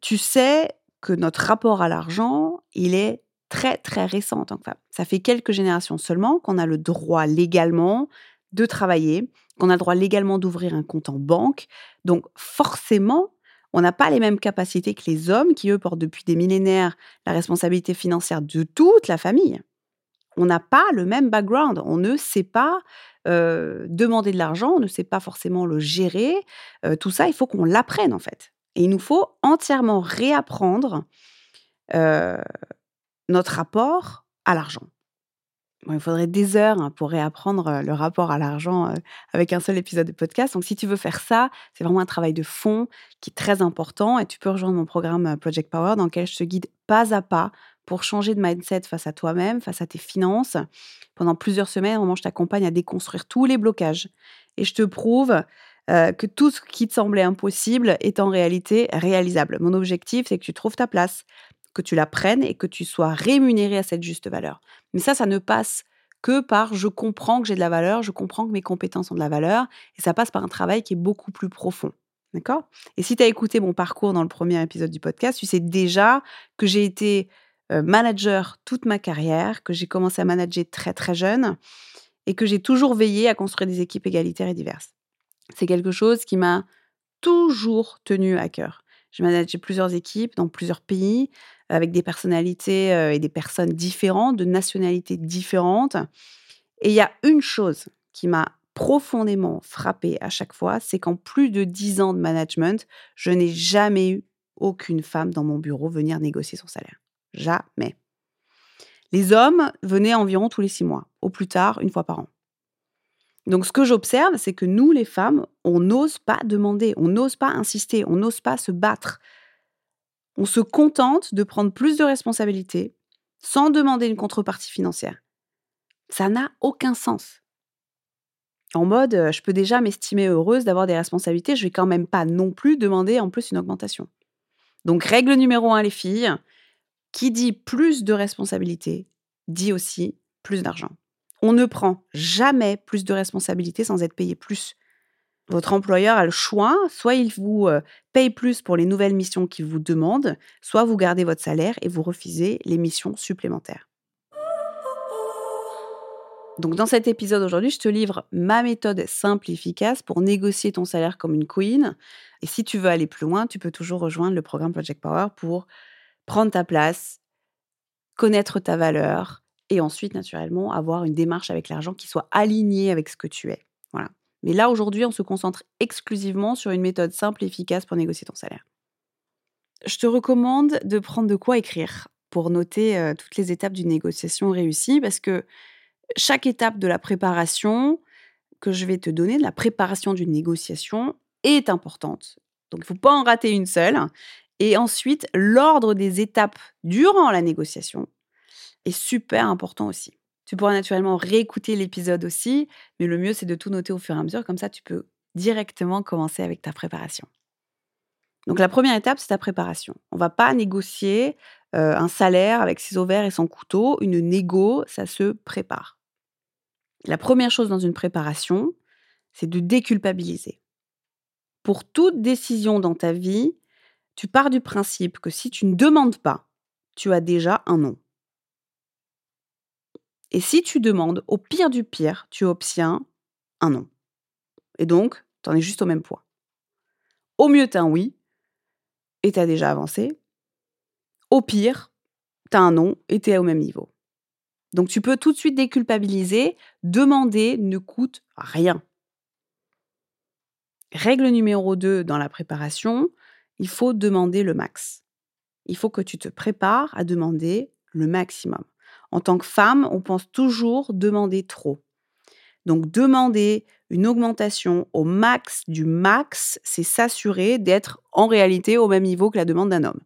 tu 0.02 0.18
sais 0.18 0.72
que 1.02 1.14
notre 1.14 1.42
rapport 1.42 1.82
à 1.82 1.88
l'argent, 1.88 2.62
il 2.74 2.96
est 2.96 3.22
très 3.50 3.78
très 3.78 4.06
récent 4.06 4.40
en 4.40 4.46
tant 4.46 4.58
que 4.58 4.64
femme. 4.64 4.78
Ça 4.90 5.06
fait 5.06 5.20
quelques 5.20 5.52
générations 5.52 5.98
seulement 5.98 6.40
qu'on 6.40 6.58
a 6.58 6.66
le 6.66 6.80
droit 6.80 7.28
légalement 7.28 8.10
de 8.54 8.66
travailler, 8.66 9.30
qu'on 9.60 9.70
a 9.70 9.74
le 9.74 9.80
droit 9.80 9.96
légalement 9.96 10.40
d'ouvrir 10.40 10.74
un 10.74 10.84
compte 10.84 11.10
en 11.10 11.20
banque. 11.20 11.68
Donc 12.04 12.26
forcément, 12.36 13.35
on 13.76 13.82
n'a 13.82 13.92
pas 13.92 14.10
les 14.10 14.22
mêmes 14.22 14.40
capacités 14.40 14.94
que 14.94 15.04
les 15.06 15.30
hommes 15.30 15.54
qui, 15.54 15.70
eux, 15.70 15.78
portent 15.78 16.00
depuis 16.00 16.24
des 16.24 16.38
millénaires 16.38 16.96
la 17.26 17.34
responsabilité 17.34 17.94
financière 17.94 18.42
de 18.42 18.64
toute 18.64 19.10
la 19.10 19.18
famille. 19.18 19.62
On 20.38 20.46
n'a 20.46 20.62
pas 20.62 20.86
le 20.94 21.06
même 21.06 21.30
background. 21.30 21.82
On 21.84 21.98
ne 21.98 22.16
sait 22.16 22.44
pas 22.44 22.80
demander 23.26 24.32
de 24.32 24.38
l'argent, 24.38 24.76
on 24.78 24.80
ne 24.80 24.88
sait 24.88 25.04
pas 25.04 25.20
forcément 25.20 25.66
le 25.66 25.80
gérer. 25.80 26.36
Tout 27.02 27.12
ça, 27.12 27.28
il 27.28 27.34
faut 27.34 27.48
qu'on 27.48 27.66
l'apprenne 27.66 28.14
en 28.14 28.20
fait. 28.20 28.54
Et 28.76 28.84
il 28.84 28.90
nous 28.90 29.00
faut 29.00 29.28
entièrement 29.42 30.00
réapprendre 30.00 31.04
notre 31.94 33.52
rapport 33.52 34.26
à 34.46 34.56
l'argent 34.56 34.88
il 35.94 36.00
faudrait 36.00 36.28
des 36.28 36.58
heures 36.58 36.82
hein, 36.82 36.92
pour 36.92 37.10
réapprendre 37.10 37.82
le 37.84 37.94
rapport 37.94 38.32
à 38.32 38.38
l'argent 38.38 38.94
avec 39.34 39.54
un 39.54 39.60
seul 39.60 39.78
épisode 39.78 40.08
de 40.08 40.12
podcast. 40.12 40.54
Donc, 40.54 40.64
si 40.64 40.76
tu 40.76 40.88
veux 40.88 40.96
faire 40.96 41.20
ça, 41.20 41.50
c'est 41.74 41.84
vraiment 41.84 42.00
un 42.00 42.06
travail 42.06 42.34
de 42.34 42.44
fond 42.44 42.88
qui 43.22 43.30
est 43.30 43.34
très 43.34 43.62
important. 43.62 44.20
Et 44.20 44.26
tu 44.26 44.40
peux 44.40 44.50
rejoindre 44.50 44.76
mon 44.76 44.86
programme 44.86 45.38
Project 45.38 45.70
Power 45.70 45.96
dans 45.96 46.06
lequel 46.06 46.28
je 46.28 46.36
te 46.36 46.44
guide 46.44 46.68
pas 46.88 47.14
à 47.14 47.22
pas 47.22 47.52
pour 47.86 48.04
changer 48.04 48.34
de 48.34 48.42
mindset 48.42 48.82
face 48.88 49.06
à 49.06 49.14
toi-même, 49.14 49.62
face 49.62 49.82
à 49.82 49.88
tes 49.88 50.00
finances. 50.00 50.58
Pendant 51.14 51.36
plusieurs 51.36 51.70
semaines, 51.70 51.98
vraiment, 51.98 52.16
je 52.16 52.24
t'accompagne 52.24 52.66
à 52.66 52.72
déconstruire 52.72 53.26
tous 53.26 53.46
les 53.46 53.58
blocages. 53.58 54.10
Et 54.58 54.66
je 54.66 54.74
te 54.74 54.82
prouve 54.82 55.44
que 55.88 56.26
tout 56.26 56.50
ce 56.50 56.62
qui 56.62 56.88
te 56.88 56.94
semblait 56.96 57.22
impossible 57.22 57.98
est 58.00 58.20
en 58.20 58.30
réalité 58.30 58.90
réalisable. 58.92 59.58
Mon 59.62 59.74
objectif, 59.74 60.26
c'est 60.28 60.40
que 60.40 60.44
tu 60.44 60.54
trouves 60.54 60.76
ta 60.76 60.88
place, 60.88 61.26
que 61.76 61.84
tu 61.84 61.94
la 61.94 62.08
prennes 62.08 62.44
et 62.44 62.56
que 62.56 62.66
tu 62.66 62.86
sois 62.86 63.10
rémunéré 63.10 63.78
à 63.78 63.84
cette 63.84 64.02
juste 64.02 64.28
valeur. 64.28 64.62
Mais 64.94 65.00
ça, 65.00 65.14
ça 65.14 65.28
ne 65.28 65.38
passe 65.38 65.84
que 66.24 66.40
par 66.40 66.74
je 66.74 66.88
comprends 66.88 67.42
que 67.42 67.48
j'ai 67.48 67.54
de 67.54 67.60
la 67.60 67.70
valeur, 67.70 68.02
je 68.02 68.10
comprends 68.10 68.48
que 68.48 68.52
mes 68.52 68.64
compétences 68.64 69.12
ont 69.12 69.16
de 69.16 69.20
la 69.20 69.30
valeur, 69.30 69.68
et 70.00 70.02
ça 70.02 70.16
passe 70.16 70.32
par 70.32 70.44
un 70.44 70.48
travail 70.48 70.82
qui 70.82 70.94
est 70.94 70.98
beaucoup 70.98 71.32
plus 71.32 71.50
profond. 71.50 71.92
D'accord? 72.34 72.64
Et 72.98 73.04
si 73.04 73.16
tu 73.16 73.22
as 73.22 73.28
écouté 73.28 73.60
mon 73.60 73.74
parcours 73.74 74.12
dans 74.12 74.24
le 74.24 74.28
premier 74.28 74.62
épisode 74.62 74.90
du 74.90 75.00
podcast, 75.00 75.38
tu 75.38 75.46
sais 75.46 75.60
déjà 75.60 76.24
que 76.58 76.66
j'ai 76.66 76.84
été 76.84 77.30
euh, 77.72 77.84
manager 77.84 78.58
toute 78.66 78.86
ma 78.86 78.98
carrière, 78.98 79.62
que 79.62 79.72
j'ai 79.72 79.88
commencé 79.88 80.22
à 80.22 80.26
manager 80.26 80.66
très 80.70 80.94
très 80.94 81.14
jeune, 81.14 81.58
et 82.26 82.34
que 82.34 82.46
j'ai 82.46 82.60
toujours 82.60 82.96
veillé 82.96 83.30
à 83.30 83.36
construire 83.36 83.68
des 83.68 83.82
équipes 83.82 84.08
égalitaires 84.08 84.48
et 84.48 84.54
diverses. 84.54 84.94
C'est 85.56 85.68
quelque 85.68 85.92
chose 85.92 86.26
qui 86.26 86.38
m'a 86.38 86.66
toujours 87.22 88.00
tenu 88.04 88.38
à 88.38 88.50
cœur. 88.50 88.84
Je 89.12 89.24
manageais 89.24 89.58
plusieurs 89.58 89.94
équipes 89.94 90.36
dans 90.36 90.48
plusieurs 90.48 90.82
pays, 90.82 91.30
avec 91.70 91.92
des 91.92 92.04
personnalités 92.04 92.90
et 93.14 93.20
des 93.20 93.30
personnes 93.30 93.70
différentes, 93.70 94.38
de 94.38 94.46
nationalités 94.46 95.18
différentes. 95.18 95.98
Et 96.82 96.90
il 96.90 96.96
y 96.96 97.02
a 97.02 97.12
une 97.24 97.42
chose 97.42 97.86
qui 98.14 98.28
m'a 98.28 98.46
profondément 98.76 99.62
frappée 99.64 100.18
à 100.22 100.30
chaque 100.30 100.54
fois, 100.54 100.80
c'est 100.80 101.00
qu'en 101.00 101.16
plus 101.16 101.50
de 101.50 101.64
dix 101.64 102.02
ans 102.02 102.14
de 102.14 102.20
management, 102.20 102.88
je 103.16 103.32
n'ai 103.32 103.48
jamais 103.48 104.10
eu 104.10 104.24
aucune 104.58 105.02
femme 105.02 105.34
dans 105.34 105.44
mon 105.44 105.60
bureau 105.60 105.90
venir 105.90 106.20
négocier 106.20 106.58
son 106.58 106.68
salaire. 106.68 107.02
Jamais. 107.34 107.96
Les 109.12 109.34
hommes 109.34 109.72
venaient 109.82 110.14
environ 110.14 110.50
tous 110.50 110.62
les 110.62 110.68
six 110.68 110.84
mois, 110.84 111.08
au 111.22 111.30
plus 111.30 111.48
tard 111.48 111.80
une 111.82 111.90
fois 111.90 112.04
par 112.04 112.20
an. 112.20 112.28
Donc 113.48 113.66
ce 113.66 113.72
que 113.72 113.86
j'observe, 113.86 114.38
c'est 114.38 114.54
que 114.54 114.66
nous, 114.66 114.92
les 114.92 115.06
femmes, 115.06 115.46
on 115.64 115.80
n'ose 115.80 116.18
pas 116.18 116.40
demander, 116.44 116.94
on 116.98 117.08
n'ose 117.08 117.36
pas 117.36 117.50
insister, 117.50 118.04
on 118.08 118.16
n'ose 118.16 118.42
pas 118.42 118.58
se 118.58 118.72
battre. 118.72 119.20
On 120.38 120.46
se 120.46 120.60
contente 120.60 121.34
de 121.34 121.44
prendre 121.44 121.72
plus 121.72 121.98
de 121.98 122.04
responsabilités 122.04 122.96
sans 123.40 123.70
demander 123.70 124.08
une 124.08 124.16
contrepartie 124.16 124.72
financière. 124.72 125.22
Ça 126.10 126.30
n'a 126.30 126.52
aucun 126.62 126.94
sens. 126.94 127.42
En 128.74 128.86
mode, 128.86 129.14
euh, 129.14 129.32
je 129.32 129.42
peux 129.42 129.54
déjà 129.54 129.80
m'estimer 129.82 130.28
heureuse 130.28 130.66
d'avoir 130.66 130.88
des 130.88 130.98
responsabilités, 130.98 131.56
je 131.56 131.64
vais 131.64 131.72
quand 131.72 131.86
même 131.86 132.08
pas 132.08 132.26
non 132.26 132.52
plus 132.52 132.78
demander 132.78 133.20
en 133.20 133.30
plus 133.30 133.52
une 133.52 133.58
augmentation. 133.58 134.10
Donc 134.84 135.04
règle 135.04 135.34
numéro 135.34 135.72
un, 135.72 135.82
les 135.82 135.90
filles, 135.90 136.34
qui 137.12 137.32
dit 137.32 137.54
plus 137.54 138.04
de 138.04 138.14
responsabilités, 138.14 139.08
dit 139.48 139.72
aussi 139.72 140.18
plus 140.44 140.62
d'argent. 140.62 140.92
On 141.42 141.54
ne 141.54 141.66
prend 141.66 142.04
jamais 142.14 142.78
plus 142.78 143.06
de 143.06 143.14
responsabilités 143.14 143.84
sans 143.84 144.04
être 144.04 144.16
payé 144.16 144.36
plus. 144.36 144.76
Votre 145.50 145.74
employeur 145.74 146.18
a 146.18 146.26
le 146.26 146.32
choix, 146.32 146.78
soit 146.90 147.14
il 147.16 147.32
vous 147.32 147.68
euh, 147.68 147.82
paye 148.14 148.30
plus 148.30 148.62
pour 148.62 148.78
les 148.78 148.86
nouvelles 148.86 149.16
missions 149.16 149.46
qu'il 149.46 149.66
vous 149.66 149.80
demande, 149.80 150.38
soit 150.62 150.84
vous 150.84 150.98
gardez 150.98 151.24
votre 151.24 151.42
salaire 151.42 151.76
et 151.82 151.88
vous 151.88 152.02
refusez 152.02 152.60
les 152.66 152.78
missions 152.78 153.16
supplémentaires. 153.16 153.88
Donc 156.58 156.76
dans 156.76 156.86
cet 156.86 157.08
épisode 157.08 157.44
aujourd'hui, 157.44 157.70
je 157.70 157.80
te 157.80 157.90
livre 157.90 158.26
ma 158.32 158.64
méthode 158.64 159.06
simple 159.08 159.52
et 159.52 159.54
efficace 159.54 160.02
pour 160.02 160.22
négocier 160.22 160.72
ton 160.72 160.86
salaire 160.86 161.18
comme 161.18 161.36
une 161.36 161.46
queen. 161.46 161.96
Et 162.42 162.48
si 162.48 162.64
tu 162.64 162.78
veux 162.78 162.90
aller 162.90 163.08
plus 163.08 163.28
loin, 163.28 163.46
tu 163.46 163.60
peux 163.60 163.72
toujours 163.72 164.00
rejoindre 164.00 164.36
le 164.36 164.42
programme 164.42 164.72
Project 164.72 165.02
Power 165.02 165.28
pour 165.36 165.68
prendre 166.26 166.52
ta 166.52 166.64
place, 166.64 167.20
connaître 168.16 168.60
ta 168.60 168.78
valeur, 168.78 169.44
et 169.70 169.82
ensuite, 169.82 170.14
naturellement, 170.14 170.72
avoir 170.72 171.04
une 171.06 171.14
démarche 171.14 171.50
avec 171.50 171.70
l'argent 171.70 171.94
qui 171.94 172.08
soit 172.08 172.28
alignée 172.32 172.92
avec 172.92 173.10
ce 173.10 173.18
que 173.18 173.28
tu 173.28 173.52
es. 173.52 173.66
Voilà. 173.92 174.10
Mais 174.46 174.54
là, 174.54 174.70
aujourd'hui, 174.70 175.04
on 175.04 175.12
se 175.12 175.24
concentre 175.24 175.64
exclusivement 175.80 176.54
sur 176.54 176.70
une 176.70 176.82
méthode 176.82 177.12
simple 177.12 177.44
et 177.44 177.48
efficace 177.48 177.86
pour 177.86 177.98
négocier 177.98 178.26
ton 178.26 178.36
salaire. 178.36 178.66
Je 179.86 179.98
te 179.98 180.06
recommande 180.06 180.80
de 180.84 181.00
prendre 181.00 181.28
de 181.28 181.36
quoi 181.36 181.58
écrire 181.58 182.08
pour 182.30 182.52
noter 182.52 182.98
euh, 182.98 183.16
toutes 183.16 183.36
les 183.38 183.52
étapes 183.52 183.74
d'une 183.74 183.88
négociation 183.88 184.52
réussie 184.52 185.02
parce 185.02 185.20
que 185.20 185.46
chaque 186.16 186.46
étape 186.46 186.78
de 186.78 186.88
la 186.88 187.00
préparation 187.00 188.00
que 188.60 188.72
je 188.72 188.86
vais 188.86 189.00
te 189.00 189.10
donner, 189.10 189.38
de 189.38 189.44
la 189.44 189.52
préparation 189.52 190.14
d'une 190.14 190.32
négociation, 190.32 191.16
est 191.44 191.68
importante. 191.68 192.38
Donc, 192.70 192.82
il 192.82 192.84
ne 192.84 192.88
faut 192.88 193.02
pas 193.02 193.14
en 193.14 193.24
rater 193.24 193.52
une 193.52 193.66
seule. 193.66 194.00
Et 194.60 194.78
ensuite, 194.78 195.28
l'ordre 195.34 195.96
des 195.96 196.22
étapes 196.22 196.60
durant 196.84 197.32
la 197.32 197.42
négociation 197.42 198.08
est 198.86 198.92
super 198.92 199.48
important 199.48 199.88
aussi. 199.88 200.14
Tu 200.46 200.56
pourras 200.56 200.74
naturellement 200.74 201.18
réécouter 201.18 201.76
l'épisode 201.76 202.24
aussi, 202.24 202.68
mais 203.00 203.08
le 203.08 203.18
mieux 203.18 203.34
c'est 203.34 203.46
de 203.46 203.56
tout 203.56 203.70
noter 203.70 203.94
au 203.94 203.98
fur 203.98 204.16
et 204.16 204.20
à 204.20 204.24
mesure, 204.24 204.46
comme 204.46 204.58
ça 204.58 204.70
tu 204.70 204.84
peux 204.84 205.08
directement 205.36 206.04
commencer 206.04 206.44
avec 206.44 206.62
ta 206.62 206.72
préparation. 206.72 207.28
Donc 208.48 208.60
la 208.60 208.70
première 208.70 208.96
étape, 208.96 209.20
c'est 209.20 209.28
ta 209.28 209.38
préparation. 209.38 209.96
On 210.12 210.18
va 210.18 210.30
pas 210.30 210.54
négocier 210.54 211.36
euh, 211.76 211.96
un 211.96 212.08
salaire 212.08 212.62
avec 212.62 212.80
ses 212.80 212.98
ovaires 212.98 213.26
et 213.26 213.32
son 213.32 213.48
couteau. 213.48 213.98
Une 214.02 214.20
négo, 214.20 214.84
ça 214.88 215.06
se 215.06 215.32
prépare. 215.32 215.98
La 217.06 217.18
première 217.18 217.52
chose 217.52 217.70
dans 217.70 217.80
une 217.80 217.94
préparation, 217.94 218.74
c'est 219.34 219.50
de 219.50 219.60
déculpabiliser. 219.60 220.62
Pour 221.64 221.84
toute 221.84 222.22
décision 222.22 222.80
dans 222.80 222.94
ta 222.94 223.12
vie, 223.12 223.56
tu 224.16 224.28
pars 224.28 224.50
du 224.50 224.62
principe 224.62 225.20
que 225.20 225.30
si 225.30 225.50
tu 225.50 225.66
ne 225.66 225.76
demandes 225.76 226.18
pas, 226.18 226.48
tu 226.96 227.12
as 227.12 227.22
déjà 227.22 227.64
un 227.66 227.80
non. 227.80 227.98
Et 230.36 230.42
si 230.42 230.62
tu 230.64 230.82
demandes, 230.82 231.24
au 231.28 231.38
pire 231.38 231.70
du 231.70 231.86
pire, 231.86 232.28
tu 232.30 232.44
obtiens 232.44 233.06
un 233.62 233.70
non. 233.70 233.88
Et 234.80 234.86
donc, 234.86 235.24
tu 235.42 235.50
en 235.50 235.56
es 235.56 235.62
juste 235.62 235.82
au 235.82 235.86
même 235.86 236.02
point. 236.02 236.22
Au 237.38 237.48
mieux, 237.48 237.70
tu 237.70 237.78
as 237.78 237.84
un 237.84 237.90
oui 237.90 238.18
et 239.24 239.32
tu 239.32 239.40
as 239.40 239.46
déjà 239.46 239.72
avancé. 239.72 240.20
Au 241.30 241.42
pire, 241.42 241.94
tu 242.52 242.58
as 242.58 242.60
un 242.60 242.74
non 242.74 242.98
et 243.08 243.22
tu 243.22 243.30
es 243.30 243.38
au 243.38 243.44
même 243.44 243.60
niveau. 243.60 243.96
Donc 244.74 244.90
tu 244.90 245.00
peux 245.00 245.16
tout 245.16 245.32
de 245.32 245.38
suite 245.38 245.56
déculpabiliser. 245.56 246.58
Demander 246.84 247.56
ne 247.58 247.78
coûte 247.78 248.22
rien. 248.36 248.84
Règle 250.92 251.30
numéro 251.30 251.78
2 251.78 252.04
dans 252.04 252.18
la 252.18 252.28
préparation, 252.28 253.10
il 253.58 253.70
faut 253.70 253.94
demander 253.94 254.44
le 254.44 254.54
max. 254.54 255.06
Il 255.66 255.78
faut 255.78 255.90
que 255.90 256.02
tu 256.02 256.18
te 256.18 256.28
prépares 256.28 256.94
à 256.98 257.06
demander 257.06 257.72
le 257.94 258.06
maximum. 258.06 258.66
En 259.12 259.20
tant 259.20 259.38
que 259.38 259.46
femme, 259.46 259.88
on 259.92 260.02
pense 260.02 260.32
toujours 260.32 260.94
demander 260.94 261.44
trop. 261.44 261.82
Donc 262.66 262.90
demander 262.90 263.66
une 263.90 264.08
augmentation 264.08 264.88
au 264.94 265.04
max 265.04 265.64
du 265.68 265.86
max, 265.86 266.60
c'est 266.64 266.84
s'assurer 266.84 267.60
d'être 267.60 268.02
en 268.12 268.28
réalité 268.28 268.78
au 268.78 268.88
même 268.88 269.04
niveau 269.04 269.30
que 269.30 269.38
la 269.38 269.46
demande 269.46 269.70
d'un 269.70 269.84
homme. 269.84 270.02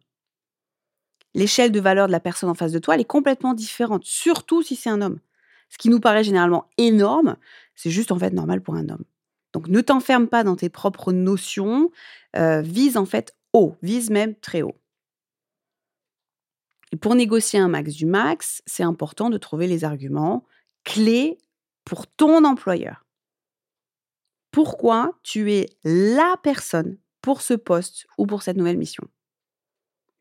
L'échelle 1.34 1.72
de 1.72 1.80
valeur 1.80 2.06
de 2.06 2.12
la 2.12 2.20
personne 2.20 2.50
en 2.50 2.54
face 2.54 2.72
de 2.72 2.78
toi, 2.78 2.94
elle 2.94 3.00
est 3.00 3.04
complètement 3.04 3.54
différente, 3.54 4.04
surtout 4.04 4.62
si 4.62 4.76
c'est 4.76 4.90
un 4.90 5.00
homme. 5.00 5.20
Ce 5.70 5.78
qui 5.78 5.88
nous 5.88 6.00
paraît 6.00 6.24
généralement 6.24 6.66
énorme, 6.76 7.36
c'est 7.76 7.90
juste 7.90 8.12
en 8.12 8.18
fait 8.18 8.32
normal 8.32 8.60
pour 8.60 8.74
un 8.74 8.88
homme. 8.88 9.04
Donc 9.52 9.68
ne 9.68 9.80
t'enferme 9.80 10.28
pas 10.28 10.44
dans 10.44 10.56
tes 10.56 10.68
propres 10.68 11.12
notions, 11.12 11.90
euh, 12.36 12.60
vise 12.60 12.96
en 12.96 13.06
fait 13.06 13.34
haut, 13.52 13.76
vise 13.82 14.10
même 14.10 14.34
très 14.34 14.62
haut. 14.62 14.79
Et 16.92 16.96
pour 16.96 17.14
négocier 17.14 17.58
un 17.58 17.68
max 17.68 17.94
du 17.94 18.06
max, 18.06 18.62
c'est 18.66 18.82
important 18.82 19.30
de 19.30 19.38
trouver 19.38 19.66
les 19.66 19.84
arguments 19.84 20.44
clés 20.84 21.38
pour 21.84 22.06
ton 22.06 22.44
employeur. 22.44 23.06
Pourquoi 24.50 25.18
tu 25.22 25.52
es 25.52 25.68
la 25.84 26.36
personne 26.42 26.98
pour 27.22 27.42
ce 27.42 27.54
poste 27.54 28.06
ou 28.18 28.26
pour 28.26 28.42
cette 28.42 28.56
nouvelle 28.56 28.78
mission? 28.78 29.06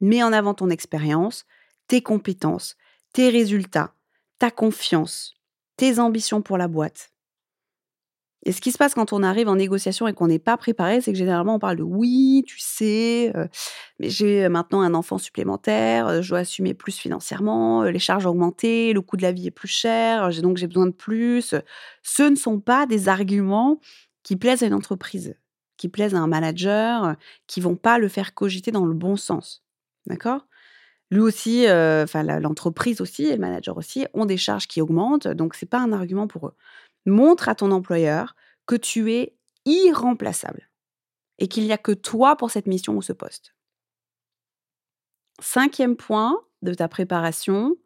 Mets 0.02 0.24
en 0.24 0.32
avant 0.32 0.54
ton 0.54 0.70
expérience, 0.70 1.46
tes 1.88 2.02
compétences, 2.02 2.78
tes 3.14 3.30
résultats, 3.30 3.96
ta 4.38 4.52
confiance, 4.52 5.36
tes 5.76 6.00
ambitions 6.00 6.42
pour 6.42 6.58
la 6.58 6.68
boîte. 6.68 7.12
Et 8.46 8.54
ce 8.54 8.62
qui 8.62 8.72
se 8.72 8.78
passe 8.78 8.94
quand 8.94 9.12
on 9.12 9.22
arrive 9.22 9.50
en 9.50 9.56
négociation 9.56 10.08
et 10.08 10.14
qu'on 10.14 10.28
n'est 10.28 10.40
pas 10.40 10.56
préparé, 10.56 11.02
c'est 11.02 11.12
que 11.12 11.18
généralement 11.18 11.56
on 11.56 11.60
parle 11.60 11.76
de 11.76 11.84
oui, 11.84 12.44
tu 12.48 12.58
sais, 12.60 13.34
euh, 13.36 13.48
mais 14.00 14.10
j'ai 14.10 14.48
maintenant 14.48 14.82
un 14.82 14.94
enfant 14.94 15.18
supplémentaire, 15.18 16.08
euh, 16.08 16.22
je 16.22 16.30
dois 16.30 16.40
assumer 16.40 16.74
plus 16.74 16.98
financièrement, 16.98 17.84
euh, 17.84 17.92
les 17.92 18.00
charges 18.00 18.26
ont 18.26 18.30
augmenté, 18.30 18.94
le 18.94 19.02
coût 19.02 19.18
de 19.18 19.24
la 19.24 19.34
vie 19.34 19.48
est 19.48 19.52
plus 19.52 19.68
cher, 19.68 20.30
donc 20.42 20.56
j'ai 20.56 20.68
besoin 20.68 20.86
de 20.86 20.92
plus. 20.92 21.54
Ce 22.02 22.24
ne 22.24 22.36
sont 22.36 22.62
pas 22.62 22.86
des 22.86 23.10
arguments 23.10 23.82
qui 24.24 24.38
plaisent 24.38 24.64
à 24.64 24.68
une 24.68 24.74
entreprise, 24.74 25.36
qui 25.76 25.90
plaisent 25.90 26.16
à 26.16 26.20
un 26.20 26.28
manager, 26.28 27.16
qui 27.46 27.60
vont 27.60 27.76
pas 27.76 27.98
le 27.98 28.08
faire 28.08 28.34
cogiter 28.34 28.72
dans 28.72 28.86
le 28.86 28.94
bon 28.94 29.18
sens. 29.18 29.64
D'accord? 30.06 30.48
Lui 31.12 31.20
aussi, 31.22 31.66
enfin 31.68 32.24
l'entreprise 32.24 33.02
aussi 33.02 33.26
et 33.26 33.34
le 33.34 33.40
manager 33.40 33.78
aussi 33.78 34.06
ont 34.14 34.26
des 34.26 34.38
charges 34.38 34.68
qui 34.68 34.80
augmentent, 34.82 35.28
donc 35.28 35.56
c'est 35.56 35.66
pas 35.66 35.80
un 35.80 35.92
argument 35.92 36.28
pour 36.28 36.48
eux 36.48 36.54
montre 37.10 37.50
à 37.50 37.56
ton 37.56 37.72
employeur 37.72 38.36
que 38.66 38.76
tu 38.76 39.12
es 39.14 39.36
irremplaçable 39.66 40.70
et 41.38 41.48
qu'il 41.48 41.64
n'y 41.64 41.72
a 41.72 41.78
que 41.78 41.92
toi 41.92 42.36
pour 42.36 42.52
cette 42.52 42.68
mission 42.68 42.96
ou 42.96 43.02
ce 43.02 43.14
poste. 43.14 43.56
Cinquième 45.42 45.96
point 45.96 46.40
de 46.62 46.74
ta 46.74 46.88
préparation, 46.88 47.78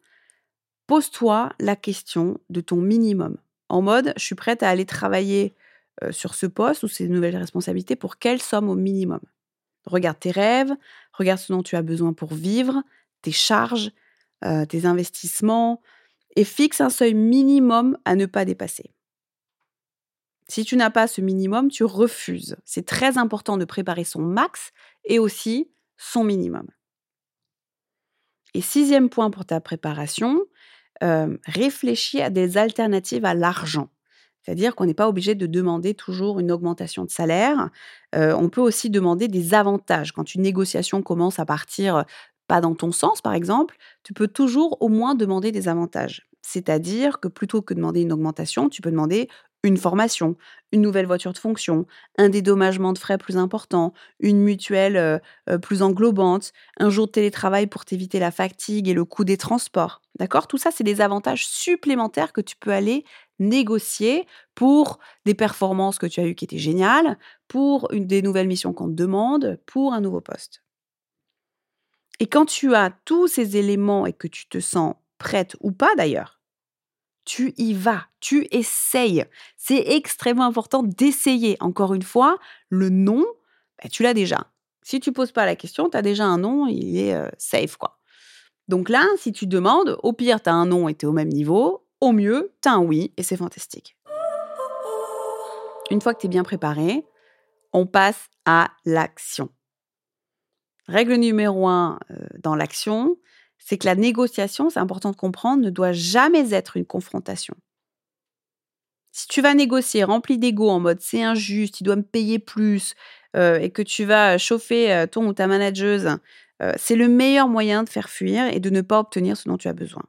pose-toi 0.86 1.50
la 1.60 1.76
question 1.76 2.38
de 2.50 2.60
ton 2.60 2.76
minimum. 2.76 3.36
En 3.68 3.80
mode, 3.80 4.12
je 4.16 4.24
suis 4.24 4.34
prête 4.34 4.62
à 4.62 4.68
aller 4.68 4.86
travailler 4.86 5.54
euh, 6.02 6.10
sur 6.12 6.34
ce 6.34 6.46
poste 6.46 6.82
ou 6.82 6.88
ces 6.88 7.08
nouvelles 7.08 7.36
responsabilités 7.36 7.96
pour 7.96 8.18
quelle 8.18 8.42
somme 8.42 8.68
au 8.68 8.74
minimum 8.74 9.20
Regarde 9.86 10.18
tes 10.18 10.30
rêves, 10.30 10.72
regarde 11.12 11.38
ce 11.38 11.52
dont 11.52 11.62
tu 11.62 11.76
as 11.76 11.82
besoin 11.82 12.12
pour 12.12 12.34
vivre, 12.34 12.82
tes 13.22 13.32
charges, 13.32 13.92
euh, 14.44 14.64
tes 14.64 14.86
investissements, 14.86 15.80
et 16.36 16.44
fixe 16.44 16.80
un 16.80 16.90
seuil 16.90 17.14
minimum 17.14 17.96
à 18.04 18.16
ne 18.16 18.26
pas 18.26 18.44
dépasser. 18.44 18.93
Si 20.48 20.64
tu 20.64 20.76
n'as 20.76 20.90
pas 20.90 21.06
ce 21.06 21.20
minimum, 21.20 21.70
tu 21.70 21.84
refuses. 21.84 22.56
C'est 22.64 22.86
très 22.86 23.18
important 23.18 23.56
de 23.56 23.64
préparer 23.64 24.04
son 24.04 24.20
max 24.20 24.72
et 25.04 25.18
aussi 25.18 25.70
son 25.96 26.24
minimum. 26.24 26.66
Et 28.52 28.60
sixième 28.60 29.08
point 29.08 29.30
pour 29.30 29.46
ta 29.46 29.60
préparation, 29.60 30.40
euh, 31.02 31.36
réfléchis 31.44 32.20
à 32.20 32.30
des 32.30 32.56
alternatives 32.56 33.24
à 33.24 33.34
l'argent. 33.34 33.88
C'est-à-dire 34.42 34.74
qu'on 34.76 34.84
n'est 34.84 34.94
pas 34.94 35.08
obligé 35.08 35.34
de 35.34 35.46
demander 35.46 35.94
toujours 35.94 36.38
une 36.38 36.52
augmentation 36.52 37.04
de 37.04 37.10
salaire. 37.10 37.70
Euh, 38.14 38.34
on 38.34 38.50
peut 38.50 38.60
aussi 38.60 38.90
demander 38.90 39.26
des 39.26 39.54
avantages. 39.54 40.12
Quand 40.12 40.34
une 40.34 40.42
négociation 40.42 41.02
commence 41.02 41.38
à 41.38 41.46
partir 41.46 42.04
pas 42.46 42.60
dans 42.60 42.74
ton 42.74 42.92
sens, 42.92 43.22
par 43.22 43.32
exemple, 43.32 43.76
tu 44.02 44.12
peux 44.12 44.28
toujours 44.28 44.76
au 44.82 44.88
moins 44.88 45.14
demander 45.14 45.50
des 45.50 45.66
avantages. 45.66 46.28
C'est-à-dire 46.42 47.20
que 47.20 47.28
plutôt 47.28 47.62
que 47.62 47.72
de 47.72 47.78
demander 47.78 48.02
une 48.02 48.12
augmentation, 48.12 48.68
tu 48.68 48.82
peux 48.82 48.90
demander 48.90 49.28
une 49.64 49.78
formation, 49.78 50.36
une 50.72 50.82
nouvelle 50.82 51.06
voiture 51.06 51.32
de 51.32 51.38
fonction, 51.38 51.86
un 52.18 52.28
dédommagement 52.28 52.92
de 52.92 52.98
frais 52.98 53.16
plus 53.16 53.38
important, 53.38 53.94
une 54.20 54.38
mutuelle 54.38 54.96
euh, 54.96 55.18
euh, 55.48 55.58
plus 55.58 55.82
englobante, 55.82 56.52
un 56.78 56.90
jour 56.90 57.06
de 57.06 57.12
télétravail 57.12 57.66
pour 57.66 57.86
t'éviter 57.86 58.18
la 58.20 58.30
fatigue 58.30 58.88
et 58.88 58.94
le 58.94 59.06
coût 59.06 59.24
des 59.24 59.38
transports. 59.38 60.02
D'accord? 60.18 60.46
Tout 60.46 60.58
ça, 60.58 60.70
c'est 60.70 60.84
des 60.84 61.00
avantages 61.00 61.46
supplémentaires 61.46 62.34
que 62.34 62.42
tu 62.42 62.56
peux 62.56 62.72
aller 62.72 63.04
négocier 63.38 64.26
pour 64.54 64.98
des 65.24 65.34
performances 65.34 65.98
que 65.98 66.06
tu 66.06 66.20
as 66.20 66.26
eues 66.26 66.34
qui 66.34 66.44
étaient 66.44 66.58
géniales, 66.58 67.18
pour 67.48 67.90
une, 67.90 68.06
des 68.06 68.22
nouvelles 68.22 68.46
missions 68.46 68.74
qu'on 68.74 68.88
te 68.88 68.92
demande, 68.92 69.58
pour 69.64 69.94
un 69.94 70.02
nouveau 70.02 70.20
poste. 70.20 70.62
Et 72.20 72.26
quand 72.26 72.44
tu 72.44 72.74
as 72.74 72.90
tous 73.06 73.26
ces 73.28 73.56
éléments 73.56 74.06
et 74.06 74.12
que 74.12 74.28
tu 74.28 74.46
te 74.46 74.60
sens 74.60 74.94
prête 75.18 75.56
ou 75.60 75.72
pas 75.72 75.94
d'ailleurs, 75.96 76.43
tu 77.24 77.54
y 77.56 77.74
vas, 77.74 78.06
tu 78.20 78.46
essayes. 78.50 79.24
C'est 79.56 79.92
extrêmement 79.92 80.44
important 80.44 80.82
d'essayer. 80.82 81.56
Encore 81.60 81.94
une 81.94 82.02
fois, 82.02 82.38
le 82.68 82.90
non, 82.90 83.24
bah, 83.82 83.88
tu 83.88 84.02
l'as 84.02 84.14
déjà. 84.14 84.46
Si 84.82 85.00
tu 85.00 85.12
poses 85.12 85.32
pas 85.32 85.46
la 85.46 85.56
question, 85.56 85.88
tu 85.88 85.96
as 85.96 86.02
déjà 86.02 86.24
un 86.24 86.38
non, 86.38 86.66
il 86.66 86.98
est 86.98 87.14
euh, 87.14 87.28
safe 87.38 87.76
quoi. 87.76 87.98
Donc 88.68 88.88
là, 88.88 89.04
si 89.18 89.32
tu 89.32 89.46
demandes, 89.46 89.98
au 90.02 90.12
pire, 90.12 90.42
tu 90.42 90.48
as 90.48 90.54
un 90.54 90.66
non 90.66 90.88
et 90.88 90.94
tu 90.94 91.06
es 91.06 91.08
au 91.08 91.12
même 91.12 91.28
niveau. 91.28 91.86
Au 92.00 92.12
mieux, 92.12 92.52
tu 92.62 92.68
as 92.68 92.74
un 92.74 92.82
oui 92.82 93.12
et 93.16 93.22
c'est 93.22 93.36
fantastique. 93.36 93.96
Une 95.90 96.00
fois 96.00 96.14
que 96.14 96.20
tu 96.20 96.26
es 96.26 96.30
bien 96.30 96.44
préparé, 96.44 97.06
on 97.72 97.86
passe 97.86 98.28
à 98.46 98.70
l'action. 98.84 99.50
Règle 100.86 101.14
numéro 101.14 101.66
un 101.66 101.98
euh, 102.10 102.26
dans 102.38 102.54
l'action, 102.54 103.16
c'est 103.64 103.78
que 103.78 103.86
la 103.86 103.94
négociation, 103.94 104.68
c'est 104.68 104.78
important 104.78 105.10
de 105.10 105.16
comprendre, 105.16 105.62
ne 105.62 105.70
doit 105.70 105.92
jamais 105.92 106.52
être 106.52 106.76
une 106.76 106.84
confrontation. 106.84 107.56
Si 109.10 109.26
tu 109.26 109.40
vas 109.40 109.54
négocier 109.54 110.04
rempli 110.04 110.38
d'ego 110.38 110.68
en 110.68 110.80
mode 110.80 111.00
c'est 111.00 111.22
injuste, 111.22 111.80
il 111.80 111.84
doit 111.84 111.96
me 111.96 112.02
payer 112.02 112.38
plus, 112.38 112.94
euh, 113.36 113.58
et 113.58 113.70
que 113.70 113.80
tu 113.80 114.04
vas 114.04 114.36
chauffer 114.38 114.92
euh, 114.92 115.06
ton 115.06 115.26
ou 115.26 115.32
ta 115.32 115.46
manageuse, 115.46 116.18
euh, 116.62 116.72
c'est 116.76 116.96
le 116.96 117.08
meilleur 117.08 117.48
moyen 117.48 117.84
de 117.84 117.88
faire 117.88 118.10
fuir 118.10 118.46
et 118.52 118.60
de 118.60 118.70
ne 118.70 118.82
pas 118.82 119.00
obtenir 119.00 119.36
ce 119.36 119.48
dont 119.48 119.56
tu 119.56 119.68
as 119.68 119.72
besoin. 119.72 120.02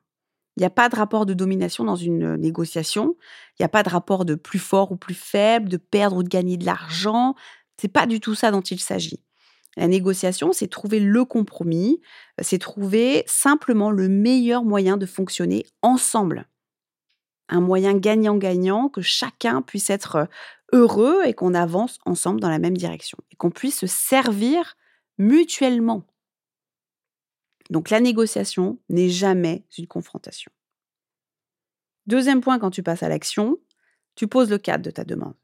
Il 0.58 0.62
n'y 0.62 0.66
a 0.66 0.70
pas 0.72 0.90
de 0.90 0.96
rapport 0.96 1.26
de 1.26 1.34
domination 1.34 1.84
dans 1.84 1.96
une 1.96 2.36
négociation. 2.36 3.16
Il 3.52 3.62
n'y 3.62 3.66
a 3.66 3.70
pas 3.70 3.84
de 3.84 3.90
rapport 3.90 4.26
de 4.26 4.36
plus 4.36 4.60
fort 4.60 4.92
ou 4.92 4.96
plus 4.96 5.16
faible, 5.16 5.70
de 5.70 5.78
perdre 5.78 6.18
ou 6.18 6.24
de 6.24 6.30
gagner 6.30 6.58
de 6.58 6.66
l'argent. 6.66 7.36
C'est 7.80 7.90
pas 7.90 8.06
du 8.06 8.20
tout 8.20 8.36
ça 8.36 8.52
dont 8.52 8.62
il 8.62 8.80
s'agit. 8.80 9.25
La 9.78 9.88
négociation, 9.88 10.54
c'est 10.54 10.68
trouver 10.68 11.00
le 11.00 11.26
compromis, 11.26 12.02
c'est 12.42 12.60
trouver 12.60 13.24
simplement 13.28 13.92
le 13.92 14.08
meilleur 14.08 14.64
moyen 14.64 14.98
de 14.98 15.06
fonctionner 15.06 15.66
ensemble. 15.82 16.48
Un 17.50 17.62
moyen 17.62 17.94
gagnant-gagnant, 17.94 18.90
que 18.90 19.02
chacun 19.02 19.62
puisse 19.62 19.90
être 19.90 20.28
heureux 20.72 21.24
et 21.26 21.34
qu'on 21.34 21.54
avance 21.54 22.00
ensemble 22.06 22.40
dans 22.40 22.50
la 22.50 22.60
même 22.60 22.78
direction 22.78 23.18
et 23.32 23.36
qu'on 23.36 23.52
puisse 23.52 23.80
se 23.80 23.88
servir 23.88 24.76
mutuellement. 25.18 26.04
Donc 27.70 27.90
la 27.90 28.00
négociation 28.00 28.80
n'est 28.90 29.10
jamais 29.10 29.66
une 29.78 29.88
confrontation. 29.88 30.52
Deuxième 32.08 32.42
point, 32.42 32.60
quand 32.60 32.72
tu 32.72 32.84
passes 32.84 33.04
à 33.04 33.10
l'action, 33.10 33.58
tu 34.16 34.28
poses 34.28 34.50
le 34.50 34.58
cadre 34.58 34.84
de 34.84 34.92
ta 34.92 35.04
demande. 35.04 35.36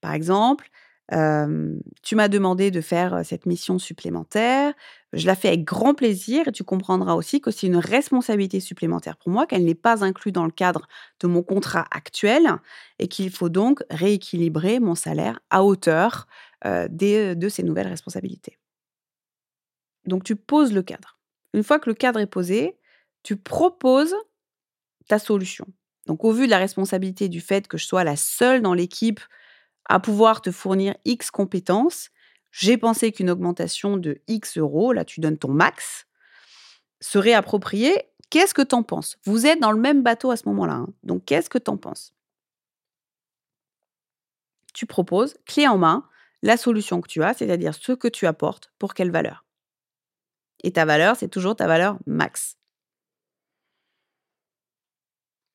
Par 0.00 0.12
exemple, 0.12 0.70
tu 1.10 2.16
m'as 2.16 2.28
demandé 2.28 2.70
de 2.70 2.80
faire 2.80 3.24
cette 3.24 3.46
mission 3.46 3.78
supplémentaire. 3.78 4.72
Je 5.12 5.26
la 5.26 5.36
fais 5.36 5.48
avec 5.48 5.64
grand 5.64 5.94
plaisir 5.94 6.48
et 6.48 6.52
tu 6.52 6.64
comprendras 6.64 7.14
aussi 7.14 7.40
que 7.40 7.50
c'est 7.50 7.66
une 7.66 7.76
responsabilité 7.76 8.58
supplémentaire 8.58 9.16
pour 9.16 9.30
moi, 9.30 9.46
qu'elle 9.46 9.64
n'est 9.64 9.74
pas 9.74 10.02
inclue 10.04 10.32
dans 10.32 10.44
le 10.44 10.50
cadre 10.50 10.88
de 11.20 11.26
mon 11.26 11.42
contrat 11.42 11.86
actuel 11.90 12.54
et 12.98 13.06
qu'il 13.06 13.30
faut 13.30 13.48
donc 13.48 13.82
rééquilibrer 13.90 14.80
mon 14.80 14.94
salaire 14.94 15.40
à 15.50 15.62
hauteur 15.62 16.26
de 16.64 17.48
ces 17.48 17.62
nouvelles 17.62 17.88
responsabilités. 17.88 18.58
Donc 20.06 20.24
tu 20.24 20.36
poses 20.36 20.72
le 20.72 20.82
cadre. 20.82 21.18
Une 21.52 21.62
fois 21.62 21.78
que 21.78 21.88
le 21.88 21.94
cadre 21.94 22.20
est 22.20 22.26
posé, 22.26 22.76
tu 23.22 23.36
proposes 23.36 24.16
ta 25.06 25.18
solution. 25.18 25.66
Donc 26.06 26.24
au 26.24 26.32
vu 26.32 26.46
de 26.46 26.50
la 26.50 26.58
responsabilité 26.58 27.28
du 27.28 27.40
fait 27.40 27.68
que 27.68 27.78
je 27.78 27.86
sois 27.86 28.04
la 28.04 28.16
seule 28.16 28.62
dans 28.62 28.74
l'équipe 28.74 29.20
à 29.86 30.00
pouvoir 30.00 30.42
te 30.42 30.50
fournir 30.50 30.94
X 31.04 31.30
compétences. 31.30 32.10
J'ai 32.50 32.76
pensé 32.76 33.12
qu'une 33.12 33.30
augmentation 33.30 33.96
de 33.96 34.20
X 34.28 34.58
euros, 34.58 34.92
là 34.92 35.04
tu 35.04 35.20
donnes 35.20 35.38
ton 35.38 35.50
max, 35.50 36.06
serait 37.00 37.34
appropriée. 37.34 38.10
Qu'est-ce 38.30 38.54
que 38.54 38.62
tu 38.62 38.74
en 38.74 38.82
penses? 38.82 39.18
Vous 39.24 39.46
êtes 39.46 39.60
dans 39.60 39.72
le 39.72 39.80
même 39.80 40.02
bateau 40.02 40.30
à 40.30 40.36
ce 40.36 40.48
moment-là. 40.48 40.74
Hein. 40.74 40.88
Donc 41.02 41.24
qu'est-ce 41.24 41.50
que 41.50 41.58
tu 41.58 41.70
en 41.70 41.76
penses? 41.76 42.14
Tu 44.72 44.86
proposes, 44.86 45.36
clé 45.46 45.68
en 45.68 45.78
main, 45.78 46.08
la 46.42 46.56
solution 46.56 47.00
que 47.00 47.08
tu 47.08 47.22
as, 47.22 47.34
c'est-à-dire 47.34 47.74
ce 47.74 47.92
que 47.92 48.08
tu 48.08 48.26
apportes, 48.26 48.72
pour 48.78 48.94
quelle 48.94 49.10
valeur? 49.10 49.44
Et 50.62 50.72
ta 50.72 50.84
valeur, 50.84 51.16
c'est 51.16 51.28
toujours 51.28 51.56
ta 51.56 51.66
valeur 51.66 51.98
max. 52.06 52.56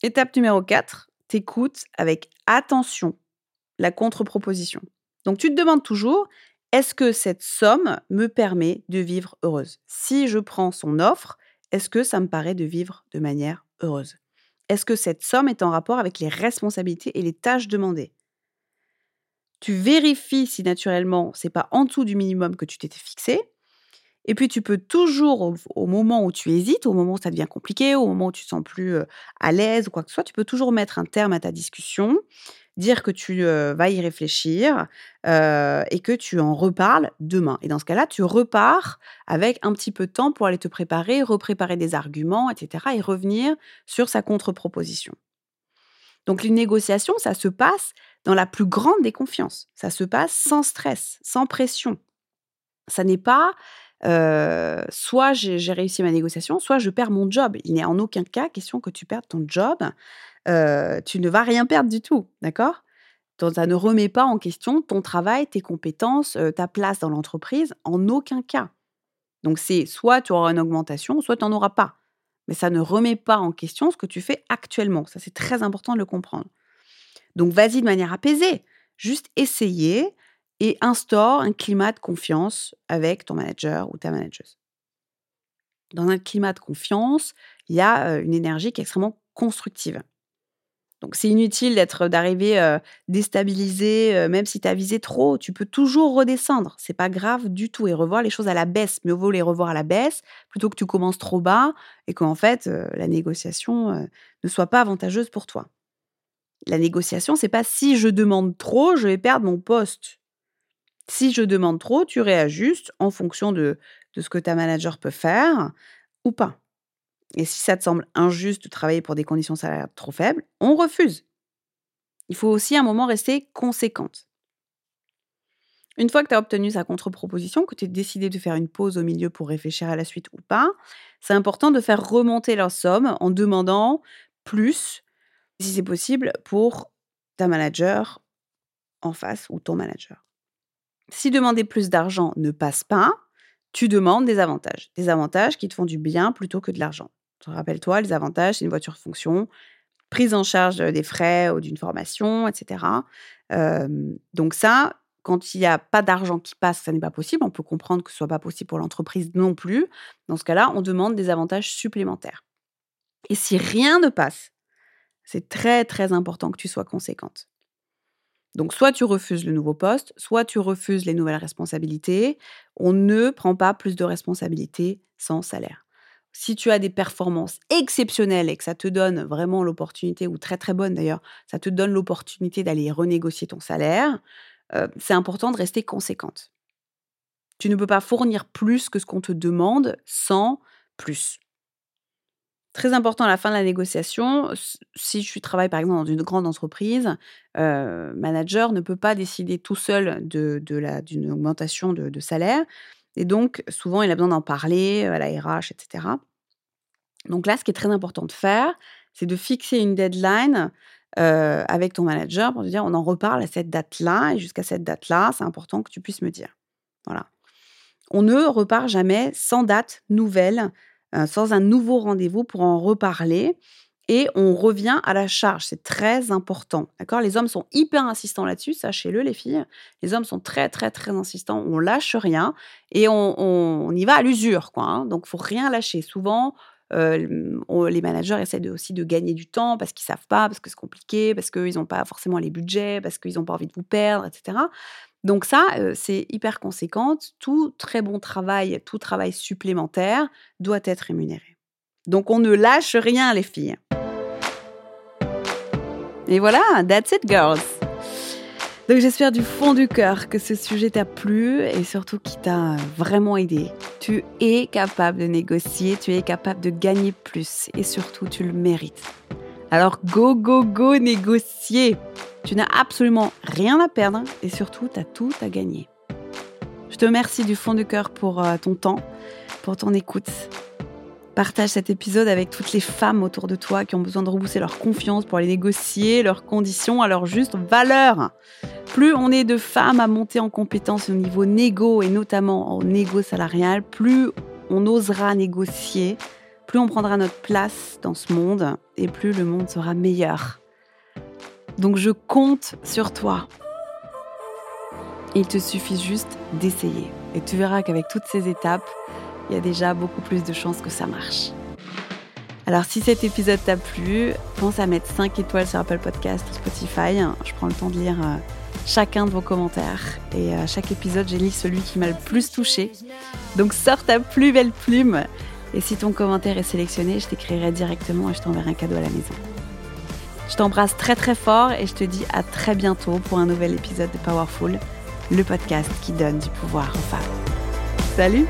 Étape 0.02 0.36
numéro 0.36 0.62
4, 0.62 1.10
t'écoutes 1.28 1.84
avec 1.98 2.30
attention 2.46 3.18
la 3.80 3.92
contre-proposition. 3.92 4.82
Donc 5.26 5.40
tu 5.40 5.50
te 5.50 5.60
demandes 5.60 5.84
toujours, 5.84 6.28
est-ce 6.72 6.94
que 6.94 7.12
cette 7.12 7.42
somme 7.42 8.00
me 8.12 8.28
permet 8.28 8.84
de 8.90 9.00
vivre 9.00 9.38
heureuse? 9.42 9.80
Si 9.88 10.28
je 10.28 10.38
prends 10.38 10.72
son 10.72 11.00
offre, 11.00 11.38
est-ce 11.72 11.90
que 11.90 12.04
ça 12.04 12.20
me 12.20 12.28
paraît 12.28 12.56
de 12.56 12.66
vivre 12.66 13.06
de 13.12 13.20
manière 13.20 13.66
heureuse? 13.82 14.18
Est-ce 14.70 14.86
que 14.86 14.96
cette 14.96 15.24
somme 15.24 15.48
est 15.48 15.64
en 15.64 15.72
rapport 15.72 15.98
avec 15.98 16.20
les 16.20 16.28
responsabilités 16.28 17.18
et 17.18 17.24
les 17.24 17.34
tâches 17.34 17.68
demandées? 17.68 18.14
Tu 19.60 19.74
vérifies 19.74 20.46
si 20.46 20.62
naturellement 20.62 21.32
c'est 21.34 21.50
pas 21.50 21.68
en 21.72 21.86
dessous 21.86 22.06
du 22.06 22.16
minimum 22.16 22.56
que 22.56 22.66
tu 22.66 22.78
t'étais 22.78 23.00
fixé. 23.00 23.42
Et 24.26 24.36
puis, 24.36 24.48
tu 24.48 24.62
peux 24.62 24.78
toujours, 24.78 25.56
au, 25.76 25.88
moment 25.88 26.24
où 26.24 26.32
tu 26.32 26.52
hésites, 26.52 26.86
au 26.86 26.94
moment 26.94 27.14
où 27.14 27.18
ça 27.18 27.32
devient 27.32 27.48
compliqué, 27.50 27.96
au 27.96 28.06
moment 28.06 28.28
où 28.28 28.32
tu 28.32 28.44
te 28.44 28.50
sens 28.50 28.62
plus 28.64 28.98
à 29.40 29.52
l'aise 29.52 29.88
ou 29.88 29.92
quoi 29.92 30.04
que 30.04 30.10
ce 30.10 30.16
soit, 30.16 30.24
tu 30.24 30.34
peux 30.34 30.44
toujours 30.44 30.72
mettre 30.72 31.00
un 31.00 31.06
terme 31.06 31.34
à 31.34 31.40
ta 31.40 31.52
discussion, 31.52 32.20
dire 32.80 33.04
que 33.04 33.12
tu 33.12 33.44
vas 33.44 33.90
y 33.90 34.02
réfléchir 34.02 34.88
et 35.26 36.00
que 36.02 36.16
tu 36.16 36.40
en 36.40 36.56
reparles 36.56 37.12
demain. 37.20 37.60
Et 37.62 37.68
dans 37.68 37.78
ce 37.78 37.86
cas-là, 37.86 38.08
tu 38.08 38.24
repars 38.24 39.00
avec 39.28 39.60
un 39.62 39.74
petit 39.74 39.92
peu 39.92 40.08
de 40.08 40.12
temps 40.12 40.32
pour 40.32 40.48
aller 40.48 40.58
te 40.58 40.68
préparer, 40.68 41.22
repréparer 41.22 41.78
des 41.78 41.94
arguments, 41.94 42.50
etc. 42.50 42.86
et 42.96 43.02
revenir 43.02 43.56
sur 43.86 44.10
sa 44.10 44.22
contre-proposition. 44.22 45.14
Donc, 46.26 46.44
les 46.44 46.50
négociations, 46.50 47.16
ça 47.18 47.34
se 47.34 47.48
passe 47.48 47.94
dans 48.24 48.34
la 48.34 48.46
plus 48.46 48.66
grande 48.66 49.02
des 49.02 49.12
confiances. 49.12 49.70
Ça 49.76 49.90
se 49.90 50.04
passe 50.04 50.32
sans 50.32 50.64
stress, 50.64 51.20
sans 51.22 51.46
pression. 51.46 51.98
Ça 52.88 53.04
n'est 53.04 53.18
pas 53.18 53.54
soit 54.90 55.34
j'ai 55.34 55.74
réussi 55.74 56.02
ma 56.04 56.12
négociation, 56.12 56.60
soit 56.60 56.80
je 56.80 56.90
perds 56.90 57.12
mon 57.12 57.30
job. 57.30 57.58
Il 57.66 57.74
n'est 57.74 57.84
en 57.84 58.00
aucun 58.00 58.24
cas 58.24 58.48
question 58.48 58.80
que 58.80 58.90
tu 58.90 59.06
perdes 59.06 59.28
ton 59.28 59.44
job. 59.46 59.78
Tu 60.46 61.20
ne 61.20 61.30
vas 61.30 61.44
rien 61.44 61.66
perdre 61.66 61.90
du 61.90 62.02
tout, 62.02 62.28
d'accord? 62.42 62.84
Ça 63.54 63.66
ne 63.66 63.74
remet 63.74 64.10
pas 64.10 64.26
en 64.26 64.38
question 64.38 64.82
ton 64.82 65.02
travail, 65.02 65.48
tes 65.48 65.62
compétences, 65.62 66.38
ta 66.56 66.68
place 66.68 67.00
dans 67.00 67.10
l'entreprise, 67.10 67.74
en 67.86 68.10
aucun 68.10 68.42
cas. 68.42 68.72
Donc 69.44 69.60
c'est 69.60 69.86
soit 69.86 70.22
tu 70.22 70.34
auras 70.34 70.52
une 70.52 70.60
augmentation, 70.60 71.22
soit 71.22 71.38
tu 71.38 71.46
n'en 71.46 71.54
auras 71.54 71.70
pas. 71.70 71.96
Mais 72.50 72.54
ça 72.54 72.70
ne 72.70 72.80
remet 72.80 73.16
pas 73.16 73.38
en 73.38 73.52
question 73.52 73.92
ce 73.92 73.98
que 73.98 74.08
tu 74.08 74.22
fais 74.22 74.44
actuellement. 74.50 75.06
Ça, 75.06 75.20
c'est 75.20 75.34
très 75.34 75.64
important 75.64 75.94
de 75.94 76.00
le 76.00 76.06
comprendre. 76.06 76.48
Donc 77.36 77.54
vas-y 77.54 77.80
de 77.80 77.86
manière 77.86 78.12
apaisée. 78.12 78.66
Juste 78.98 79.30
essayer 79.38 80.16
et 80.60 80.78
instaure 80.82 81.40
un 81.40 81.54
climat 81.54 81.94
de 81.94 82.00
confiance 82.00 82.76
avec 82.90 83.24
ton 83.24 83.36
manager 83.36 83.94
ou 83.94 83.98
ta 83.98 84.12
manageuse. 84.12 84.58
Dans 85.94 86.10
un 86.10 86.18
climat 86.18 86.52
de 86.52 86.60
confiance, 86.60 87.34
il 87.70 87.76
y 87.76 87.82
a 87.82 88.18
une 88.18 88.34
énergie 88.34 88.74
qui 88.74 88.82
est 88.82 88.84
extrêmement 88.84 89.22
constructive. 89.34 90.04
Donc 91.02 91.16
c'est 91.16 91.30
inutile 91.30 91.76
d'être 91.76 92.10
d'arriver 92.10 92.78
déstabilisé, 93.08 94.28
même 94.30 94.46
si 94.46 94.60
tu 94.60 94.68
as 94.68 94.74
visé 94.74 95.00
trop, 95.00 95.38
tu 95.38 95.54
peux 95.54 95.66
toujours 95.66 96.14
redescendre. 96.14 96.76
C'est 96.78 96.94
pas 96.94 97.08
grave 97.08 97.48
du 97.48 97.70
tout 97.70 97.88
et 97.88 97.94
revoir 97.94 98.22
les 98.22 98.30
choses 98.30 98.50
à 98.50 98.54
la 98.54 98.66
baisse. 98.66 99.00
Mieux 99.06 99.14
vaut 99.14 99.32
les 99.32 99.42
revoir 99.42 99.70
à 99.70 99.74
la 99.74 99.84
baisse 99.84 100.22
plutôt 100.50 100.70
que 100.70 100.76
tu 100.76 100.86
commences 100.86 101.18
trop 101.18 101.40
bas 101.40 101.74
et 102.08 102.14
qu'en 102.14 102.36
fait 102.36 102.66
la 102.66 103.08
négociation 103.08 104.10
ne 104.44 104.50
soit 104.50 104.68
pas 104.68 104.82
avantageuse 104.82 105.30
pour 105.30 105.46
toi. 105.46 105.70
La 106.68 106.78
négociation, 106.78 107.36
c'est 107.36 107.50
pas 107.50 107.64
si 107.64 107.98
je 107.98 108.08
demande 108.08 108.58
trop, 108.58 108.96
je 108.96 109.08
vais 109.08 109.18
perdre 109.18 109.46
mon 109.46 109.60
poste. 109.60 110.20
Si 111.08 111.32
je 111.34 111.42
demande 111.42 111.80
trop, 111.80 112.06
tu 112.06 112.22
réajustes 112.22 112.92
en 113.00 113.10
fonction 113.10 113.52
de, 113.52 113.80
ce 114.16 114.30
que 114.30 114.38
ta 114.38 114.56
manager 114.56 114.98
peut 114.98 115.10
faire 115.10 115.72
ou 116.26 116.32
pas. 116.32 116.60
Et 117.36 117.46
si 117.46 117.60
ça 117.60 117.78
te 117.78 117.84
semble 117.84 118.08
injuste 118.16 118.64
de 118.64 118.70
travailler 118.70 119.02
pour 119.02 119.16
des 119.16 119.24
conditions 119.24 119.56
salariales 119.56 119.90
trop 119.96 120.12
faibles, 120.12 120.44
on 120.60 120.76
refuse. 120.76 121.26
Il 122.28 122.36
faut 122.36 122.48
aussi 122.48 122.76
à 122.76 122.80
un 122.80 122.84
moment 122.84 123.06
rester 123.06 123.50
conséquente. 123.54 124.28
Une 125.98 126.10
fois 126.10 126.24
que 126.24 126.30
tu 126.30 126.36
as 126.36 126.40
obtenu 126.40 126.72
sa 126.72 126.86
contre-proposition, 126.86 127.66
que 127.66 127.76
tu 127.76 127.86
as 127.86 127.90
décidé 127.90 128.30
de 128.30 128.40
faire 128.40 128.56
une 128.56 128.70
pause 128.70 128.98
au 128.98 129.04
milieu 129.04 129.30
pour 129.30 129.50
réfléchir 129.50 129.90
à 129.90 129.98
la 129.98 130.06
suite 130.06 130.30
ou 130.32 130.42
pas, 130.42 130.72
c'est 131.20 131.34
important 131.34 131.72
de 131.72 131.82
faire 131.82 132.08
remonter 132.08 132.56
leur 132.56 132.72
somme 132.72 133.18
en 133.20 133.32
demandant 133.32 134.02
plus, 134.46 135.04
si 135.60 135.74
c'est 135.74 135.84
possible, 135.84 136.32
pour 136.46 136.90
ta 137.36 137.48
manager 137.48 138.22
en 139.02 139.12
face 139.12 139.48
ou 139.50 139.60
ton 139.60 139.76
manager. 139.76 140.26
Si 141.10 141.32
demander 141.32 141.64
plus 141.64 141.90
d'argent 141.90 142.32
ne 142.38 142.52
passe 142.52 142.84
pas, 142.84 143.12
tu 143.74 143.88
demandes 143.90 144.26
des 144.26 144.40
avantages. 144.40 144.92
Des 144.96 145.10
avantages 145.10 145.58
qui 145.58 145.68
te 145.68 145.74
font 145.74 145.86
du 145.86 145.98
bien 145.98 146.32
plutôt 146.32 146.62
que 146.62 146.72
de 146.72 146.80
l'argent. 146.80 147.12
Rappelle-toi, 147.54 148.02
les 148.02 148.14
avantages, 148.14 148.56
c'est 148.56 148.66
une 148.66 148.70
voiture 148.70 148.98
fonction, 148.98 149.48
prise 150.10 150.34
en 150.34 150.44
charge 150.44 150.78
des 150.78 151.04
frais 151.04 151.50
ou 151.50 151.60
d'une 151.60 151.78
formation, 151.78 152.48
etc. 152.48 152.86
donc 154.34 154.54
ça, 154.54 154.94
quand 155.24 155.54
il 155.54 155.60
n'y 155.60 155.66
a 155.66 155.78
pas 155.78 156.02
d'argent 156.02 156.40
qui 156.40 156.56
passe, 156.56 156.82
ça 156.82 156.92
n'est 156.92 157.00
pas 157.00 157.12
possible. 157.12 157.44
On 157.44 157.52
peut 157.52 157.64
comprendre 157.64 158.04
que 158.04 158.12
ce 158.12 158.18
soit 158.18 158.28
pas 158.28 158.40
possible 158.40 158.68
pour 158.68 158.80
l'entreprise 158.80 159.32
non 159.36 159.54
plus. 159.54 159.86
Dans 160.28 160.38
ce 160.38 160.44
cas-là, 160.44 160.72
on 160.76 160.82
demande 160.82 161.16
des 161.16 161.30
avantages 161.30 161.72
supplémentaires. 161.72 162.44
Et 163.30 163.36
si 163.36 163.58
rien 163.58 164.00
ne 164.00 164.10
passe, 164.10 164.52
c'est 165.24 165.50
très 165.50 165.86
très 165.86 166.14
important 166.14 166.52
que 166.52 166.58
tu 166.58 166.68
sois 166.68 166.86
conséquente. 166.86 167.48
Donc, 168.56 168.74
soit 168.74 168.92
tu 168.92 169.04
refuses 169.04 169.46
le 169.46 169.52
nouveau 169.52 169.76
poste, 169.76 170.14
soit 170.18 170.46
tu 170.46 170.58
refuses 170.58 171.06
les 171.06 171.14
nouvelles 171.14 171.36
responsabilités. 171.36 172.40
On 172.76 172.94
ne 172.94 173.30
prend 173.30 173.56
pas 173.56 173.74
plus 173.76 173.96
de 173.96 174.04
responsabilités 174.04 175.02
sans 175.18 175.44
salaire. 175.44 175.86
Si 176.32 176.56
tu 176.56 176.72
as 176.72 176.80
des 176.80 176.90
performances 176.90 177.60
exceptionnelles 177.70 178.50
et 178.50 178.58
que 178.58 178.64
ça 178.64 178.76
te 178.76 178.88
donne 178.88 179.24
vraiment 179.24 179.64
l'opportunité, 179.64 180.28
ou 180.28 180.38
très 180.38 180.58
très 180.58 180.74
bonne 180.74 180.94
d'ailleurs, 180.94 181.22
ça 181.48 181.60
te 181.60 181.70
donne 181.70 181.92
l'opportunité 181.92 182.64
d'aller 182.64 182.92
renégocier 182.92 183.48
ton 183.48 183.60
salaire, 183.60 184.20
euh, 184.76 184.88
c'est 184.98 185.14
important 185.14 185.52
de 185.52 185.58
rester 185.58 185.84
conséquente. 185.84 186.52
Tu 187.58 187.70
ne 187.70 187.76
peux 187.76 187.88
pas 187.88 188.00
fournir 188.00 188.46
plus 188.46 188.90
que 188.90 189.00
ce 189.00 189.06
qu'on 189.06 189.22
te 189.22 189.32
demande 189.32 189.98
sans 190.06 190.62
plus. 190.98 191.40
Très 192.72 192.94
important 192.94 193.26
à 193.26 193.28
la 193.28 193.38
fin 193.38 193.50
de 193.50 193.56
la 193.56 193.64
négociation, 193.64 194.52
si 194.96 195.24
je 195.24 195.40
travaille 195.40 195.70
par 195.70 195.80
exemple 195.80 195.98
dans 195.98 196.06
une 196.06 196.22
grande 196.22 196.46
entreprise, 196.46 197.18
euh, 197.58 198.14
manager 198.14 198.72
ne 198.74 198.80
peut 198.80 198.96
pas 198.96 199.16
décider 199.16 199.58
tout 199.58 199.76
seul 199.76 200.26
de, 200.28 200.62
d'une 201.04 201.32
augmentation 201.32 201.94
de, 201.94 202.20
salaire. 202.20 202.64
Et 203.20 203.26
donc, 203.26 203.64
souvent, 203.68 204.02
il 204.02 204.10
a 204.12 204.16
besoin 204.16 204.30
d'en 204.30 204.42
parler 204.42 205.06
à 205.06 205.20
la 205.20 205.28
RH, 205.28 205.72
etc. 205.72 206.08
Donc 207.28 207.46
là, 207.46 207.58
ce 207.58 207.66
qui 207.66 207.72
est 207.72 207.74
très 207.74 207.90
important 207.90 208.26
de 208.26 208.32
faire, 208.32 208.74
c'est 209.14 209.26
de 209.26 209.36
fixer 209.36 209.78
une 209.78 209.94
deadline 209.94 210.72
euh, 211.20 211.66
avec 211.68 211.92
ton 211.94 212.04
manager 212.04 212.54
pour 212.54 212.64
te 212.64 212.68
dire 212.70 212.86
on 212.86 212.94
en 212.94 213.04
reparle 213.04 213.44
à 213.44 213.48
cette 213.48 213.70
date-là 213.70 214.36
et 214.36 214.40
jusqu'à 214.40 214.64
cette 214.64 214.86
date-là, 214.86 215.32
c'est 215.38 215.44
important 215.44 215.84
que 215.84 215.92
tu 215.92 216.00
puisses 216.00 216.22
me 216.22 216.32
dire. 216.32 216.56
Voilà. 217.06 217.28
On 218.10 218.22
ne 218.22 218.46
repart 218.46 218.88
jamais 218.88 219.32
sans 219.34 219.64
date 219.64 220.02
nouvelle 220.10 220.72
euh, 221.16 221.26
sans 221.26 221.54
un 221.54 221.60
nouveau 221.60 222.00
rendez-vous 222.00 222.44
pour 222.44 222.62
en 222.62 222.80
reparler. 222.80 223.58
Et 224.12 224.28
on 224.34 224.56
revient 224.56 225.00
à 225.04 225.14
la 225.14 225.28
charge, 225.28 225.66
c'est 225.66 225.84
très 225.84 226.32
important. 226.32 226.90
D'accord? 226.98 227.22
Les 227.22 227.38
hommes 227.38 227.48
sont 227.48 227.68
hyper 227.72 228.04
insistants 228.08 228.44
là-dessus, 228.44 228.74
sachez-le, 228.74 229.22
les 229.22 229.36
filles. 229.36 229.64
Les 230.02 230.16
hommes 230.16 230.24
sont 230.24 230.40
très, 230.40 230.68
très, 230.68 230.90
très 230.90 231.12
insistants. 231.12 231.64
On 231.68 231.78
lâche 231.78 232.16
rien 232.16 232.56
et 232.92 233.08
on, 233.08 233.92
y 233.92 234.06
va 234.06 234.16
à 234.16 234.24
l'usure, 234.24 234.72
quoi. 234.72 234.86
Hein. 234.86 235.06
Donc, 235.06 235.28
faut 235.28 235.38
rien 235.38 235.70
lâcher. 235.70 236.02
Souvent, 236.02 236.56
euh, 236.92 237.88
les 237.92 238.02
managers 238.02 238.42
essaient 238.42 238.68
aussi 238.68 238.94
de 238.94 239.04
gagner 239.04 239.36
du 239.36 239.46
temps 239.46 239.78
parce 239.78 239.94
qu'ils 239.94 240.08
savent 240.08 240.26
pas, 240.28 240.50
parce 240.50 240.60
que 240.60 240.72
c'est 240.72 240.76
compliqué, 240.76 241.36
parce 241.36 241.52
qu'ils 241.52 241.76
n'ont 241.76 241.86
pas 241.86 242.04
forcément 242.04 242.40
les 242.40 242.50
budgets, 242.50 243.02
parce 243.02 243.20
qu'ils 243.20 243.36
n'ont 243.36 243.46
pas 243.46 243.54
envie 243.54 243.68
de 243.68 243.74
vous 243.76 243.84
perdre, 243.84 244.26
etc. 244.26 244.58
Donc 245.24 245.46
ça, 245.46 245.68
c'est 245.94 246.26
hyper 246.30 246.60
conséquent. 246.60 247.16
Tout 247.38 247.76
très 247.78 248.02
bon 248.02 248.20
travail, 248.20 248.82
tout 248.84 248.98
travail 248.98 249.34
supplémentaire 249.34 250.28
doit 250.60 250.80
être 250.84 251.02
rémunéré. 251.02 251.59
Donc 252.10 252.32
on 252.32 252.40
ne 252.40 252.50
lâche 252.50 252.96
rien, 252.96 253.36
les 253.36 253.44
filles. 253.44 253.76
Et 256.28 256.40
voilà, 256.40 256.60
that's 256.88 257.12
it, 257.12 257.22
girls. 257.28 257.60
Donc 258.90 258.98
j'espère 258.98 259.32
du 259.32 259.44
fond 259.44 259.76
du 259.76 259.88
cœur 259.88 260.28
que 260.28 260.40
ce 260.40 260.56
sujet 260.56 260.90
t'a 260.90 261.06
plu 261.06 261.62
et 261.62 261.84
surtout 261.84 262.18
qu'il 262.18 262.42
t'a 262.42 262.78
vraiment 262.98 263.38
aidé. 263.38 263.68
Tu 264.00 264.24
es 264.40 264.66
capable 264.66 265.20
de 265.20 265.28
négocier, 265.28 265.98
tu 266.02 266.12
es 266.16 266.24
capable 266.24 266.62
de 266.62 266.72
gagner 266.72 267.12
plus 267.12 267.70
et 267.78 267.84
surtout 267.84 268.28
tu 268.28 268.44
le 268.44 268.54
mérites. 268.54 269.04
Alors 269.70 270.00
go, 270.04 270.34
go, 270.34 270.64
go 270.64 270.98
négocier 270.98 271.96
Tu 272.44 272.56
n'as 272.56 272.68
absolument 272.76 273.32
rien 273.44 273.80
à 273.80 273.88
perdre 273.88 274.24
et 274.42 274.50
surtout, 274.50 274.90
tu 274.92 275.00
as 275.00 275.04
tout 275.04 275.34
à 275.44 275.50
gagner. 275.50 275.88
Je 276.90 276.96
te 276.96 277.06
remercie 277.06 277.46
du 277.46 277.56
fond 277.56 277.76
du 277.76 277.86
cœur 277.86 278.10
pour 278.10 278.44
euh, 278.44 278.58
ton 278.60 278.74
temps, 278.74 279.00
pour 279.62 279.78
ton 279.78 279.94
écoute. 279.94 280.32
Partage 281.40 281.70
cet 281.70 281.90
épisode 281.90 282.28
avec 282.28 282.50
toutes 282.50 282.74
les 282.74 282.82
femmes 282.82 283.24
autour 283.24 283.48
de 283.48 283.56
toi 283.56 283.86
qui 283.86 283.96
ont 283.96 284.02
besoin 284.02 284.24
de 284.24 284.30
rebousser 284.30 284.60
leur 284.60 284.78
confiance 284.78 285.24
pour 285.24 285.38
aller 285.38 285.48
négocier 285.48 286.22
leurs 286.22 286.44
conditions 286.44 287.02
à 287.02 287.08
leur 287.08 287.26
juste 287.28 287.56
valeur. 287.56 288.32
Plus 288.88 289.14
on 289.14 289.32
est 289.32 289.46
de 289.46 289.56
femmes 289.56 290.02
à 290.02 290.08
monter 290.08 290.42
en 290.42 290.50
compétence 290.50 291.10
au 291.10 291.14
niveau 291.14 291.46
négo 291.46 292.02
et 292.02 292.10
notamment 292.10 292.76
au 292.76 292.84
négo 292.84 293.22
salarial, 293.22 293.84
plus 293.84 294.32
on 294.70 294.86
osera 294.86 295.34
négocier, 295.34 296.18
plus 296.68 296.78
on 296.78 296.90
prendra 296.90 297.16
notre 297.16 297.40
place 297.40 298.00
dans 298.02 298.16
ce 298.16 298.34
monde 298.34 298.76
et 298.98 299.08
plus 299.08 299.32
le 299.32 299.46
monde 299.46 299.70
sera 299.70 299.94
meilleur. 299.94 300.60
Donc 301.78 301.96
je 301.96 302.12
compte 302.12 302.76
sur 302.84 303.14
toi. 303.14 303.48
Il 305.36 305.48
te 305.48 305.58
suffit 305.58 305.98
juste 305.98 306.38
d'essayer. 306.60 307.10
Et 307.34 307.40
tu 307.40 307.56
verras 307.56 307.82
qu'avec 307.82 308.10
toutes 308.10 308.26
ces 308.26 308.50
étapes, 308.50 308.84
il 309.50 309.56
y 309.56 309.58
a 309.58 309.62
déjà 309.62 309.94
beaucoup 309.94 310.22
plus 310.22 310.44
de 310.44 310.54
chances 310.54 310.82
que 310.82 310.90
ça 310.90 311.08
marche. 311.08 311.52
Alors 312.68 312.86
si 312.86 313.02
cet 313.02 313.24
épisode 313.24 313.60
t'a 313.66 313.78
plu, 313.78 314.34
pense 314.58 314.80
à 314.80 314.86
mettre 314.86 315.08
5 315.16 315.40
étoiles 315.40 315.66
sur 315.66 315.80
Apple 315.80 315.98
Podcast 315.98 316.46
ou 316.52 316.54
Spotify. 316.54 317.18
Je 317.44 317.54
prends 317.56 317.68
le 317.68 317.74
temps 317.74 317.90
de 317.90 317.98
lire 317.98 318.18
euh, 318.22 318.36
chacun 318.86 319.26
de 319.26 319.32
vos 319.32 319.42
commentaires. 319.42 320.20
Et 320.38 320.54
à 320.54 320.68
chaque 320.68 320.92
épisode, 320.92 321.28
j'ai 321.28 321.40
lu 321.40 321.50
celui 321.50 321.82
qui 321.82 321.98
m'a 321.98 322.08
le 322.08 322.14
plus 322.14 322.52
touché. 322.52 322.92
Donc 323.56 323.74
sors 323.74 324.04
ta 324.04 324.20
plus 324.20 324.52
belle 324.52 324.72
plume. 324.72 325.24
Et 325.74 325.82
si 325.82 325.96
ton 325.96 326.12
commentaire 326.12 326.58
est 326.60 326.64
sélectionné, 326.64 327.20
je 327.20 327.28
t'écrirai 327.28 327.72
directement 327.72 328.30
et 328.30 328.36
je 328.36 328.42
t'enverrai 328.42 328.70
un 328.72 328.74
cadeau 328.76 328.98
à 328.98 329.02
la 329.02 329.10
maison. 329.10 329.34
Je 330.48 330.56
t'embrasse 330.56 330.96
très 330.98 331.16
très 331.16 331.36
fort 331.36 331.72
et 331.72 331.88
je 331.88 331.94
te 331.94 332.04
dis 332.04 332.26
à 332.34 332.44
très 332.44 332.76
bientôt 332.76 333.20
pour 333.20 333.40
un 333.40 333.46
nouvel 333.46 333.74
épisode 333.74 334.12
de 334.12 334.18
Powerful, 334.20 334.80
le 335.32 335.44
podcast 335.44 335.90
qui 336.02 336.12
donne 336.12 336.40
du 336.40 336.50
pouvoir 336.50 336.92
aux 336.96 337.16
femmes. 337.16 337.20
Salut 338.16 338.46